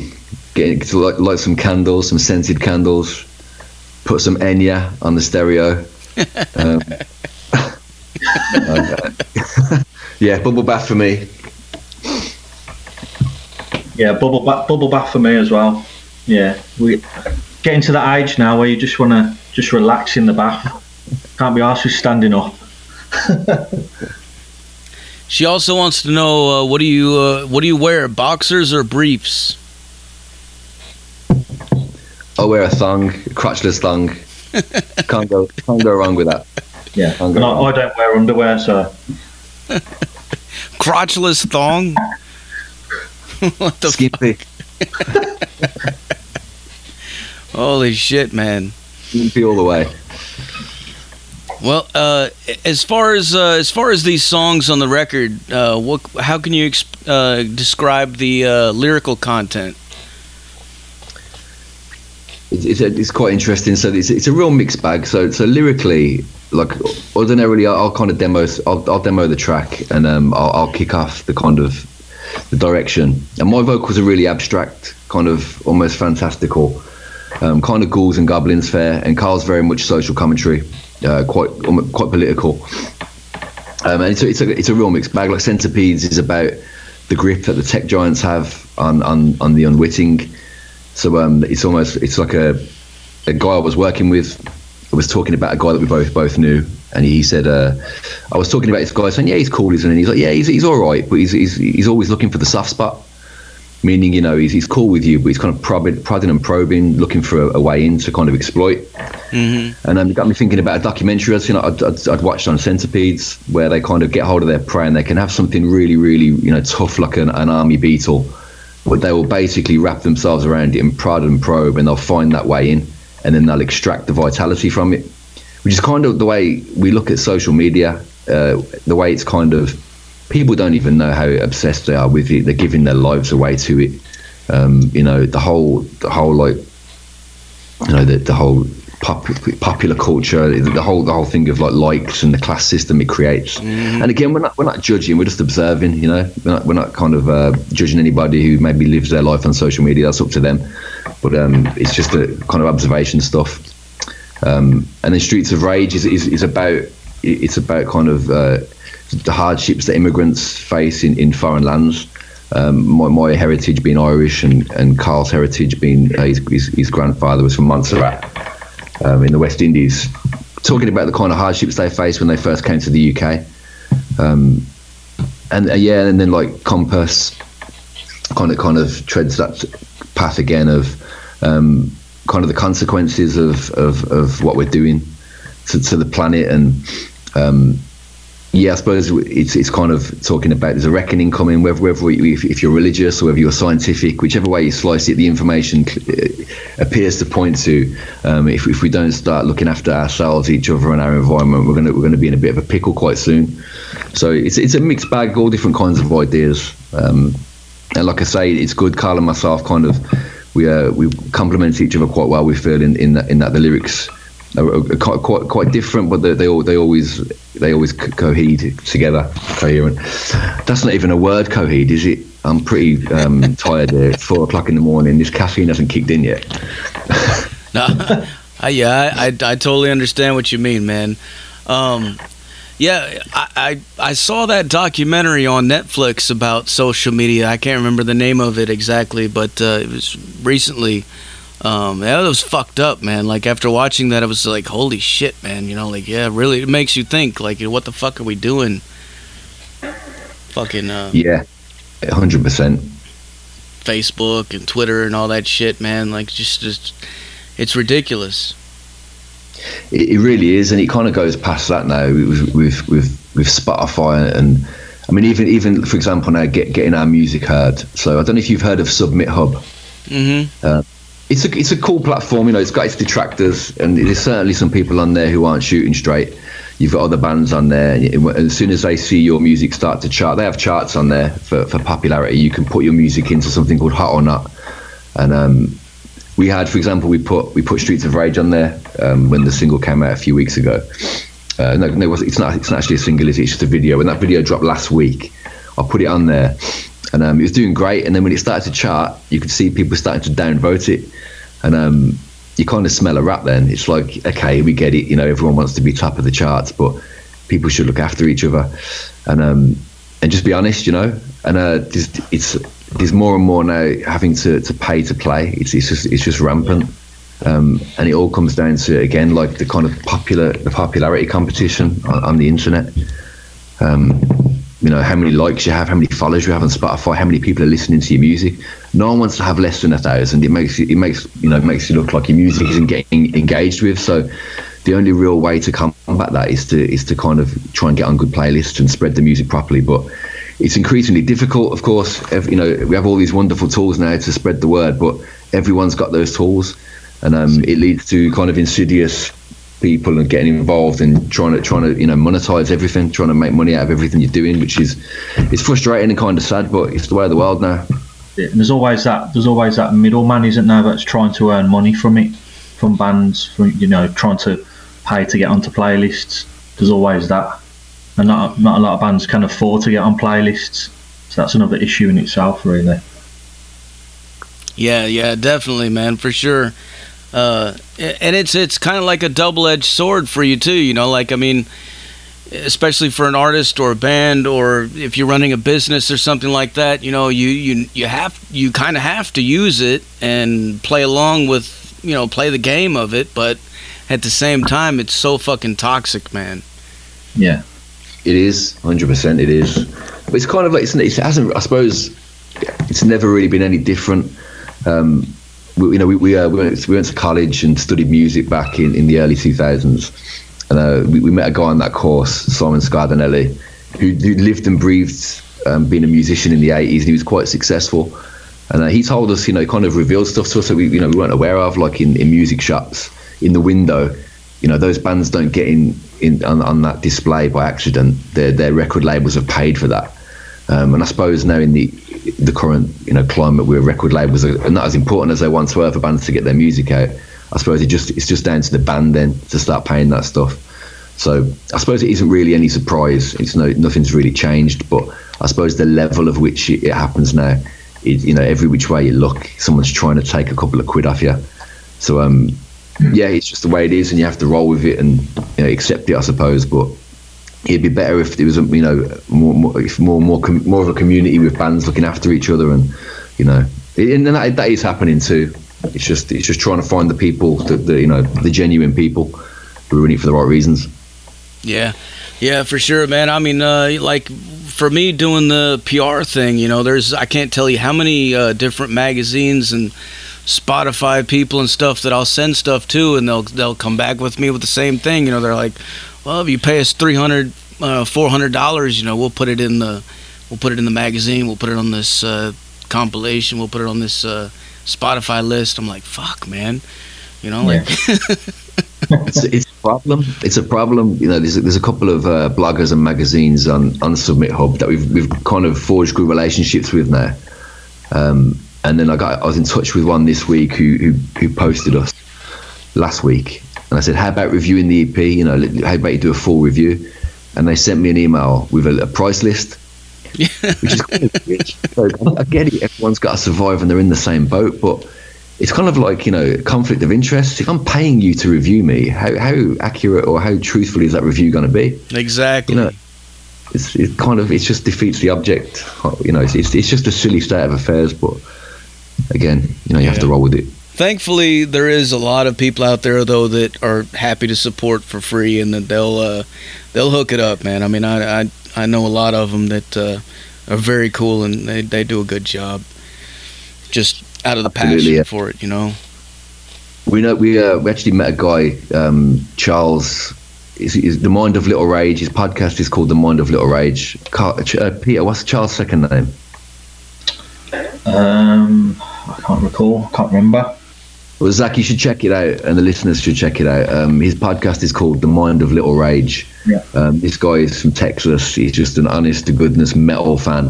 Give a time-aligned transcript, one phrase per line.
[0.53, 3.25] get, get to light, light some candles, some scented candles.
[4.03, 5.85] Put some Enya on the stereo.
[6.55, 6.81] Um,
[10.19, 11.27] yeah, bubble bath for me.
[13.95, 15.85] Yeah, bubble bath, bubble bath for me as well.
[16.25, 17.03] Yeah, we
[17.63, 20.81] getting to that age now where you just want to just relax in the bath.
[21.37, 22.55] Can't be asked with standing up.
[25.27, 28.71] She also wants to know: uh, What do you uh, what do you wear, boxers
[28.71, 29.57] or briefs?
[32.37, 34.09] I'll wear a thong, crotchless thong.
[35.07, 36.45] can't go, can't go wrong with that.
[36.93, 38.83] Yeah, I'm and I, going- I don't wear underwear, so
[40.79, 41.95] Crotchless thong.
[43.57, 43.87] what the?
[43.87, 44.37] F- Skimpy,
[47.51, 48.71] holy shit, man!
[49.05, 49.91] skimpy all the way.
[51.65, 52.29] Well, uh,
[52.63, 56.37] as far as uh, as far as these songs on the record, uh, what how
[56.37, 59.75] can you exp- uh, describe the uh, lyrical content?
[62.51, 63.75] It's, it's, it's, quite interesting.
[63.75, 65.07] So it's, it's a real mixed bag.
[65.07, 66.69] So so lyrically, like
[67.15, 70.71] ordinarily, I'll, I'll kind of demo I'll, I'll, demo the track and um, I'll, I'll
[70.71, 71.89] kick off the kind of
[72.51, 73.23] the direction.
[73.39, 76.79] And my vocals are really abstract, kind of almost fantastical,
[77.41, 79.01] um, kind of ghouls and goblins fair.
[79.03, 80.61] And Carl's very much social commentary,
[81.03, 81.49] uh, quite
[81.91, 82.61] quite political.
[83.83, 85.29] Um, and it's a, it's a it's a real mixed bag.
[85.29, 86.51] Like Centipedes is about
[87.09, 90.29] the grip that the tech giants have on on, on the unwitting
[90.95, 92.57] so um, it's almost it's like a
[93.27, 94.41] a guy I was working with
[94.93, 97.73] was talking about a guy that we both both knew, and he said uh,
[98.31, 99.97] I was talking about this guy saying yeah he's cool isn't he?
[99.97, 102.45] He's like yeah he's, he's all right, but he's, he's he's always looking for the
[102.45, 102.97] soft spot.
[103.85, 106.43] Meaning, you know, he's, he's cool with you, but he's kind of prodding, prodding and
[106.43, 108.79] probing, looking for a, a, way in to kind of exploit.
[109.31, 109.89] Mm-hmm.
[109.89, 112.21] And um, it got me thinking about a documentary I'd, you know, I'd, I'd, I'd,
[112.21, 115.17] watched on Centipedes, where they kind of get hold of their prey and they can
[115.17, 118.25] have something really, really, you know, tough like an, an army beetle
[118.85, 122.31] but they will basically wrap themselves around it and prod and probe, and they'll find
[122.33, 122.85] that way in,
[123.23, 125.05] and then they'll extract the vitality from it,
[125.63, 128.01] which is kind of the way we look at social media.
[128.27, 129.69] Uh, the way it's kind of
[130.29, 132.45] people don't even know how obsessed they are with it.
[132.45, 134.01] They're giving their lives away to it.
[134.49, 136.57] Um, you know, the whole, the whole like,
[137.87, 138.65] you know, the, the whole
[139.01, 139.25] pop,
[139.59, 143.09] popular culture, the whole the whole thing of like likes and the class system it
[143.09, 143.59] creates.
[143.59, 144.01] Mm.
[144.01, 145.93] And again, we're not we're not judging, we're just observing.
[145.95, 149.21] You know, we're not, we're not kind of uh, judging anybody who maybe lives their
[149.21, 150.05] life on social media.
[150.05, 150.59] That's up to them.
[151.21, 153.59] But um, it's just a kind of observation stuff.
[154.43, 156.83] Um, and then Streets of Rage is, is, is about
[157.23, 158.59] it's about kind of uh,
[159.11, 162.07] the hardships that immigrants face in, in foreign lands.
[162.51, 166.89] Um, my, my heritage being Irish and, and Carl's heritage being uh, his, his, his,
[166.89, 168.23] grandfather was from Montserrat
[169.03, 170.07] um, in the West Indies,
[170.63, 173.45] talking about the kind of hardships they faced when they first came to the UK.
[174.19, 174.65] Um,
[175.51, 177.37] and uh, yeah, and then like Compass
[178.35, 179.63] kind of kind of treads that
[180.15, 181.01] path again of
[181.43, 181.91] um,
[182.27, 185.01] kind of the consequences of, of, of what we're doing
[185.67, 186.73] to, to the planet and
[187.35, 187.79] um,
[188.55, 192.09] yeah, I suppose it's it's kind of talking about there's a reckoning coming, whether whether
[192.09, 195.83] if, if, you're religious or whether you're scientific, whichever way you slice it, the information
[195.83, 197.95] uh, appears to point to.
[198.23, 201.75] Um, if, if we don't start looking after ourselves, each other, and our environment, we're
[201.75, 203.47] gonna we're gonna be in a bit of a pickle quite soon.
[204.13, 206.73] So it's it's a mixed bag, all different kinds of ideas.
[206.93, 207.35] Um,
[207.95, 208.95] and like I say, it's good.
[208.95, 212.45] Carl and myself kind of we uh, we complement each other quite well.
[212.45, 214.09] We feel in in that in that the lyrics
[214.55, 217.17] quite, quite quite different, but they they, they always
[217.53, 219.97] they always cohere together, coherent.
[220.65, 222.19] That's not even a word, cohere, is it?
[222.43, 224.11] I'm pretty um, tired here.
[224.11, 225.17] It's four o'clock in the morning.
[225.17, 226.47] This caffeine hasn't kicked in yet.
[227.73, 227.87] no,
[228.59, 231.17] I, yeah, I, I, I, totally understand what you mean, man.
[231.67, 232.17] Um,
[232.77, 237.47] yeah, I, I, I saw that documentary on Netflix about social media.
[237.47, 241.03] I can't remember the name of it exactly, but uh, it was recently.
[241.61, 243.27] Um, that was fucked up, man.
[243.27, 246.61] Like after watching that, I was like, "Holy shit, man!" You know, like yeah, really,
[246.61, 247.39] it makes you think.
[247.39, 248.81] Like, what the fuck are we doing?
[250.49, 251.43] Fucking uh, yeah,
[252.09, 252.81] hundred percent.
[253.85, 256.11] Facebook and Twitter and all that shit, man.
[256.11, 256.93] Like, just, just
[257.57, 258.53] it's ridiculous.
[259.91, 263.33] It, it really is, and it kind of goes past that now with with with,
[263.35, 264.67] with Spotify and.
[265.07, 267.77] I mean, even even for example, now get, getting our music heard.
[267.77, 269.53] So I don't know if you've heard of SubmitHub.
[270.05, 270.65] Mm-hmm.
[270.65, 270.81] Uh,
[271.29, 272.47] it's a it's a cool platform.
[272.47, 275.63] You know, it's got its detractors, and there's certainly some people on there who aren't
[275.63, 276.37] shooting straight.
[276.77, 280.01] You've got other bands on there, and as soon as they see your music start
[280.01, 282.37] to chart, they have charts on there for, for popularity.
[282.37, 284.51] You can put your music into something called Hot or Not,
[285.15, 285.79] and um,
[286.37, 289.45] we had, for example, we put we put Streets of Rage on there um, when
[289.45, 290.81] the single came out a few weeks ago.
[291.57, 292.55] Uh, no, no, it's not.
[292.55, 293.29] It's not actually a single.
[293.29, 293.97] It's just a video.
[293.97, 295.31] When that video dropped last week,
[295.77, 296.55] I put it on there,
[297.15, 298.05] and um, it was doing great.
[298.05, 301.09] And then when it started to chart, you could see people starting to downvote it,
[301.63, 302.19] and um,
[302.57, 303.45] you kind of smell a rat.
[303.45, 305.07] Then it's like, okay, we get it.
[305.07, 307.01] You know, everyone wants to be top of the charts, but
[307.47, 308.69] people should look after each other,
[309.27, 309.77] and um,
[310.21, 310.85] and just be honest.
[310.85, 311.79] You know, and uh,
[312.33, 312.59] it's
[312.97, 315.53] there's more and more now having to, to pay to play.
[315.55, 316.91] It's it's just it's just rampant.
[317.45, 321.27] Um, and it all comes down to again like the kind of popular the popularity
[321.27, 322.91] competition on, on the internet.
[323.79, 324.19] Um,
[324.85, 327.25] you know how many likes you have, how many followers you have on Spotify, how
[327.25, 328.53] many people are listening to your music.
[328.93, 330.43] No one wants to have less than a thousand.
[330.43, 333.81] It makes it makes you know makes you look like your music isn't getting engaged
[333.81, 333.97] with.
[333.97, 334.29] So
[334.83, 337.97] the only real way to combat that is to is to kind of try and
[337.97, 339.81] get on good playlists and spread the music properly.
[339.81, 340.05] But
[340.59, 342.21] it's increasingly difficult, of course.
[342.47, 345.15] You know we have all these wonderful tools now to spread the word, but
[345.51, 346.77] everyone's got those tools,
[347.23, 349.31] and um, it leads to kind of insidious
[349.81, 353.33] people and getting involved and trying to trying to you know monetize everything, trying to
[353.33, 354.95] make money out of everything you're doing, which is
[355.37, 357.85] it's frustrating and kind of sad, but it's the way of the world now.
[358.35, 361.69] Yeah, and there's always that there's always that middleman, isn't there, that's trying to earn
[361.69, 364.65] money from it, from bands, from you know, trying to
[365.05, 366.45] pay to get onto playlists.
[366.77, 367.59] There's always that,
[368.17, 370.89] and not not a lot of bands can afford to get on playlists.
[371.29, 372.99] So that's another issue in itself, really.
[374.75, 376.73] Yeah, yeah, definitely, man, for sure.
[377.35, 380.71] Uh, and it's it's kind of like a double edged sword for you too.
[380.71, 381.65] You know, like I mean,
[382.49, 386.49] especially for an artist or a band, or if you're running a business or something
[386.49, 387.03] like that.
[387.03, 391.01] You know, you you you have you kind of have to use it and play
[391.01, 393.59] along with you know play the game of it, but
[394.09, 396.61] at the same time, it's so fucking toxic, man.
[397.35, 397.63] Yeah,
[398.23, 399.41] it is hundred percent.
[399.41, 399.93] It is,
[400.33, 401.53] it's kind of like it's, it hasn't.
[401.53, 402.15] I suppose
[402.89, 404.31] it's never really been any different.
[404.85, 405.27] Um,
[405.77, 408.49] we, you know, we we, uh, we, went, we went to college and studied music
[408.49, 410.69] back in, in the early 2000s.
[410.69, 413.55] And uh, we, we met a guy on that course, Simon Scardanelli,
[413.99, 417.23] who, who lived and breathed um, being a musician in the 80s, and he was
[417.23, 418.15] quite successful.
[418.69, 420.87] And uh, he told us, you know, kind of revealed stuff to us that we,
[420.87, 423.09] you know, we weren't aware of, like in, in music shops,
[423.41, 424.15] in the window.
[424.61, 428.15] You know, those bands don't get in, in on, on that display by accident.
[428.33, 430.14] Their their record labels have paid for that.
[430.67, 431.87] Um, and I suppose now in the
[432.39, 435.75] the current you know climate where record labels are not as important as they once
[435.75, 437.09] were for bands to get their music out.
[437.53, 440.25] I suppose it just it's just down to the band then to start paying that
[440.25, 440.61] stuff.
[441.17, 443.35] So I suppose it isn't really any surprise.
[443.35, 445.07] It's no nothing's really changed, but
[445.39, 447.59] I suppose the level of which it, happens now,
[448.01, 451.05] you know, every which way you look, someone's trying to take a couple of quid
[451.05, 451.35] off you.
[451.99, 452.49] So um,
[453.13, 455.19] yeah, it's just the way it is, and you have to roll with it and
[455.57, 456.65] you know, accept it, I suppose.
[456.65, 456.87] But
[457.65, 460.89] it'd be better if there was, you know, more more more more, com- more of
[460.89, 462.89] a community with bands looking after each other, and
[463.37, 463.65] you know,
[463.97, 465.53] and that, that is happening too.
[465.83, 468.93] It's just it's just trying to find the people, the, the you know, the genuine
[468.93, 469.25] people
[469.89, 470.87] who are in it for the right reasons.
[471.63, 471.93] Yeah,
[472.39, 473.29] yeah, for sure, man.
[473.29, 477.51] I mean, uh, like for me doing the PR thing, you know, there's I can't
[477.51, 479.91] tell you how many uh, different magazines and
[480.45, 484.39] Spotify people and stuff that I'll send stuff to, and they'll they'll come back with
[484.39, 485.25] me with the same thing.
[485.25, 485.73] You know, they're like,
[486.25, 489.79] well, if you pay us 300 uh, 400 dollars you know we'll put it in
[489.79, 490.03] the
[490.49, 492.51] we'll put it in the magazine we'll put it on this uh,
[492.89, 494.49] compilation we'll put it on this uh,
[494.85, 495.77] spotify list.
[495.77, 496.81] I'm like fuck man.
[497.41, 497.83] You know like
[499.09, 500.23] it's, it's, a problem.
[500.41, 501.17] It's a problem.
[501.17, 504.79] You know there's a, there's a couple of uh, bloggers and magazines on on SubmitHub
[504.79, 507.35] that we've we've kind of forged good relationships with now.
[508.11, 511.11] Um, and then I got I was in touch with one this week who who,
[511.39, 512.13] who posted us
[512.95, 513.61] last week
[513.95, 515.17] and I said, how about reviewing the EP?
[515.17, 517.09] You know, how about you do a full review?
[517.55, 519.75] And they sent me an email with a, a price list,
[520.35, 521.77] which is kind of rich.
[521.93, 525.09] So I get it, everyone's got to survive and they're in the same boat, but
[525.59, 527.61] it's kind of like, you know, conflict of interest.
[527.61, 531.23] If I'm paying you to review me, how, how accurate or how truthful is that
[531.23, 531.97] review going to be?
[532.13, 532.75] Exactly.
[532.75, 532.91] You know,
[533.73, 535.85] it's it kind of, it just defeats the object.
[536.25, 538.35] You know, it's, it's, it's just a silly state of affairs, but
[539.33, 540.11] again, you know, you yeah.
[540.11, 543.47] have to roll with it thankfully there is a lot of people out there though
[543.49, 546.43] that are happy to support for free and that they'll uh,
[546.93, 547.83] they'll hook it up man.
[547.83, 550.19] I mean i i, I know a lot of them that uh,
[550.73, 552.81] are very cool and they, they do a good job
[553.91, 555.23] just out of the Absolutely, passion yeah.
[555.23, 555.91] for it you know?
[557.07, 560.33] We know we uh, we actually met a guy um, charles
[560.77, 562.19] is, is the mind of little rage.
[562.19, 564.17] His podcast is called the mind of little rage.
[564.31, 566.27] Car- uh, peter what's charles second name?
[568.05, 568.95] Um
[569.27, 570.07] i can't recall.
[570.13, 570.75] Can't remember
[571.39, 573.89] well, Zach, you should check it out, and the listeners should check it out.
[573.89, 576.47] Um, his podcast is called The Mind of Little Rage.
[576.65, 576.83] Yeah.
[576.93, 578.55] Um, this guy is from Texas.
[578.55, 580.69] He's just an honest to goodness metal fan,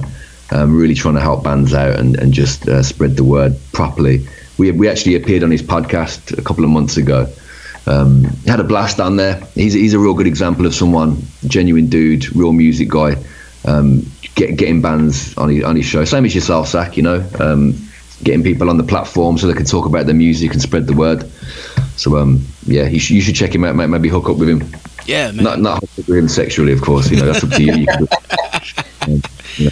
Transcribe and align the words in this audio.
um, 0.52 0.76
really 0.76 0.96
trying 0.96 1.14
to 1.16 1.22
help 1.22 1.44
bands 1.44 1.74
out 1.74 2.00
and, 2.00 2.18
and 2.18 2.34
just 2.34 2.68
uh, 2.68 2.82
spread 2.82 3.16
the 3.16 3.24
word 3.24 3.56
properly. 3.74 4.28
We, 4.58 4.72
we 4.72 4.90
actually 4.90 5.16
appeared 5.16 5.44
on 5.44 5.52
his 5.52 5.62
podcast 5.62 6.36
a 6.38 6.42
couple 6.42 6.64
of 6.64 6.72
months 6.72 6.98
ago. 6.98 7.32
Um, 7.86 8.24
had 8.48 8.60
a 8.60 8.64
blast 8.64 9.00
on 9.00 9.18
there. 9.18 9.36
He's, 9.54 9.74
he's 9.74 9.94
a 9.94 10.00
real 10.00 10.16
good 10.16 10.26
example 10.26 10.66
of 10.66 10.74
someone, 10.74 11.22
genuine 11.46 11.88
dude, 11.88 12.36
real 12.36 12.54
music 12.54 12.90
guy, 12.90 13.18
um, 13.66 14.10
get, 14.34 14.58
getting 14.58 14.82
bands 14.82 15.38
on 15.38 15.50
his, 15.50 15.64
on 15.64 15.76
his 15.76 15.86
show. 15.86 16.04
Same 16.06 16.26
as 16.26 16.34
yourself, 16.34 16.70
Zach, 16.70 16.98
you 16.98 17.04
know 17.04 17.24
um, 17.40 17.85
getting 18.26 18.44
people 18.44 18.70
on 18.70 18.78
the 18.78 18.84
platform 18.84 19.38
so 19.38 19.48
they 19.48 19.54
can 19.54 19.66
talk 19.66 19.86
about 19.86 20.08
their 20.08 20.16
music 20.16 20.52
and 20.52 20.62
spread 20.62 20.88
the 20.88 20.94
word. 20.94 21.24
So 21.96 22.18
um, 22.18 22.46
yeah, 22.66 22.88
you 22.88 23.00
should, 23.00 23.16
you 23.16 23.22
should 23.22 23.36
check 23.36 23.56
him 23.56 23.64
out. 23.64 23.76
Maybe 23.76 24.10
hook 24.10 24.28
up 24.28 24.38
with 24.38 24.50
him. 24.50 24.64
Yeah, 25.06 25.32
man. 25.32 25.44
Not 25.44 25.60
not 25.62 25.80
hook 25.80 25.90
up 26.00 26.08
with 26.10 26.18
him 26.18 26.28
sexually, 26.28 26.74
of 26.74 26.82
course. 26.82 27.10
You 27.10 27.18
know 27.18 27.32
that's 27.32 27.44
up 27.44 27.52
to 27.52 27.64
you. 27.64 27.86
know. 29.08 29.22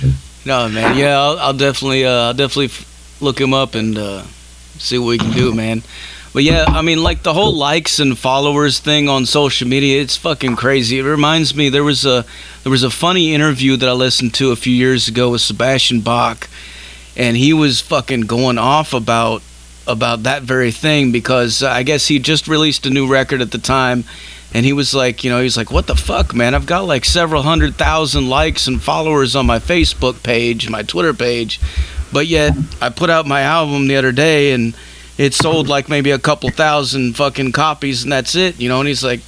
No, 0.46 0.68
man. 0.68 0.98
Yeah, 0.98 1.18
I'll, 1.18 1.40
I'll 1.40 1.54
definitely 1.54 2.06
uh, 2.06 2.28
I'll 2.28 2.34
definitely 2.34 2.70
look 3.22 3.40
him 3.40 3.54
up 3.54 3.76
and 3.76 3.98
uh, 3.98 4.24
see 4.78 4.98
what 4.98 5.08
we 5.08 5.18
can 5.18 5.32
do, 5.32 5.54
man. 5.54 5.84
But 6.34 6.44
yeah, 6.44 6.66
I 6.68 6.82
mean, 6.82 7.02
like 7.02 7.24
the 7.24 7.34
whole 7.34 7.54
likes 7.56 8.00
and 8.00 8.18
followers 8.18 8.80
thing 8.80 9.08
on 9.08 9.26
social 9.26 9.68
media, 9.68 10.02
it's 10.02 10.18
fucking 10.18 10.56
crazy. 10.58 11.00
It 11.00 11.04
reminds 11.04 11.56
me 11.56 11.70
there 11.70 11.84
was 11.84 12.06
a 12.06 12.26
there 12.64 12.72
was 12.72 12.84
a 12.84 12.90
funny 12.90 13.34
interview 13.34 13.78
that 13.78 13.88
I 13.88 13.94
listened 13.94 14.34
to 14.36 14.52
a 14.52 14.56
few 14.56 14.74
years 14.74 15.08
ago 15.08 15.32
with 15.32 15.42
Sebastian 15.42 16.02
Bach 16.02 16.50
and 17.16 17.38
he 17.38 17.54
was 17.54 17.82
fucking 17.82 18.22
going 18.22 18.58
off 18.58 18.94
about 18.94 19.42
about 19.86 20.24
that 20.24 20.44
very 20.44 20.72
thing 20.72 21.12
because 21.12 21.62
uh, 21.62 21.70
I 21.70 21.84
guess 21.84 22.08
he 22.08 22.20
just 22.20 22.48
released 22.48 22.86
a 22.86 22.90
new 22.90 23.08
record 23.08 23.42
at 23.42 23.52
the 23.52 23.58
time 23.58 24.06
and 24.54 24.66
he 24.66 24.72
was 24.72 24.94
like, 24.94 25.24
you 25.24 25.32
know, 25.32 25.42
he's 25.42 25.58
like, 25.58 25.72
"What 25.72 25.88
the 25.88 25.96
fuck, 25.96 26.36
man? 26.36 26.54
I've 26.54 26.68
got 26.68 26.86
like 26.86 27.06
several 27.06 27.42
hundred 27.42 27.76
thousand 27.76 28.30
likes 28.30 28.68
and 28.68 28.82
followers 28.82 29.36
on 29.36 29.46
my 29.46 29.60
Facebook 29.60 30.22
page, 30.24 30.70
my 30.70 30.84
Twitter 30.84 31.14
page, 31.14 31.60
but 32.12 32.28
yet 32.28 32.54
I 32.80 32.90
put 32.90 33.10
out 33.10 33.26
my 33.26 33.42
album 33.42 33.88
the 33.88 33.96
other 33.96 34.12
day 34.12 34.52
and 34.52 34.76
it 35.18 35.34
sold 35.34 35.68
like 35.68 35.90
maybe 35.90 36.12
a 36.12 36.20
couple 36.20 36.50
thousand 36.50 37.16
fucking 37.16 37.52
copies 37.52 38.04
and 38.04 38.12
that's 38.12 38.36
it, 38.36 38.60
you 38.60 38.70
know. 38.70 38.80
And 38.80 38.88
he's 38.88 39.04
like, 39.04 39.22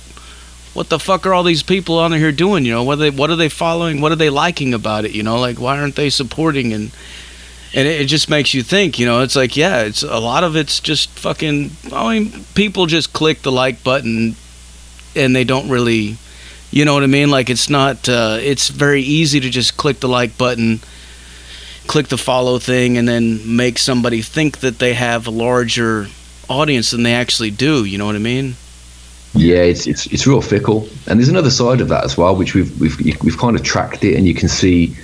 what 0.76 0.90
the 0.90 1.00
fuck 1.00 1.26
are 1.26 1.34
all 1.34 1.44
these 1.44 1.64
people 1.64 1.98
on 1.98 2.12
here 2.12 2.32
doing? 2.32 2.66
You 2.66 2.74
know, 2.74 2.84
what 2.84 3.00
are 3.00 3.02
they 3.02 3.10
what 3.10 3.30
are 3.30 3.36
they 3.36 3.50
following? 3.50 4.02
What 4.02 4.12
are 4.12 4.18
they 4.18 4.30
liking 4.30 4.74
about 4.74 5.06
it? 5.06 5.12
You 5.12 5.24
know, 5.24 5.40
like 5.40 5.60
why 5.60 5.80
aren't 5.80 5.96
they 5.96 6.10
supporting 6.12 6.72
and 6.72 6.92
and 7.74 7.88
it, 7.88 8.06
just 8.06 8.30
makes 8.30 8.54
you 8.54 8.64
think. 8.64 9.00
You 9.00 9.06
know, 9.06 9.22
it's 9.22 9.36
like 9.36 9.58
yeah, 9.58 9.82
it's 9.82 10.04
a 10.04 10.20
lot 10.20 10.44
of 10.44 10.56
it's 10.56 10.80
just 10.80 11.10
fucking. 11.20 11.72
I 11.92 12.20
mean, 12.20 12.46
people 12.56 12.86
just 12.86 13.14
click 13.14 13.42
the 13.42 13.52
like 13.52 13.84
button 13.84 14.36
and 15.16 15.36
they 15.36 15.44
don't 15.44 15.70
really. 15.70 16.18
You 16.72 16.84
know 16.84 16.94
what 16.94 17.04
I 17.04 17.08
mean? 17.08 17.32
Like 17.32 17.50
it's 17.50 17.70
not. 17.70 18.08
Uh, 18.10 18.38
it's 18.42 18.70
very 18.70 19.02
easy 19.02 19.40
to 19.40 19.50
just 19.50 19.78
click 19.78 20.00
the 20.00 20.10
like 20.10 20.38
button, 20.38 20.82
click 21.88 22.08
the 22.08 22.18
follow 22.18 22.60
thing, 22.60 22.98
and 22.98 23.08
then 23.08 23.56
make 23.56 23.78
somebody 23.78 24.22
think 24.22 24.60
that 24.60 24.80
they 24.80 24.94
have 24.94 25.28
a 25.28 25.32
larger 25.32 26.08
audience 26.50 26.92
than 26.92 27.04
they 27.04 27.14
actually 27.14 27.52
do. 27.52 27.86
You 27.86 27.98
know 27.98 28.06
what 28.06 28.16
I 28.16 28.20
mean? 28.20 28.56
Yeah, 29.34 29.58
it's 29.58 29.86
it's 29.86 30.06
it's 30.08 30.26
real 30.26 30.42
fickle, 30.42 30.88
and 31.08 31.20
there's 31.20 31.30
another 31.30 31.50
side 31.50 31.82
of 31.82 31.90
that 31.90 32.06
as 32.06 32.18
well, 32.18 32.36
which 32.36 32.56
we've 32.56 32.80
we've 32.80 32.98
we've 33.22 33.38
kind 33.38 33.56
of 33.56 33.64
tracked 33.64 34.04
it, 34.04 34.16
and 34.16 34.26
you 34.26 34.34
can 34.34 34.48
see 34.48 34.96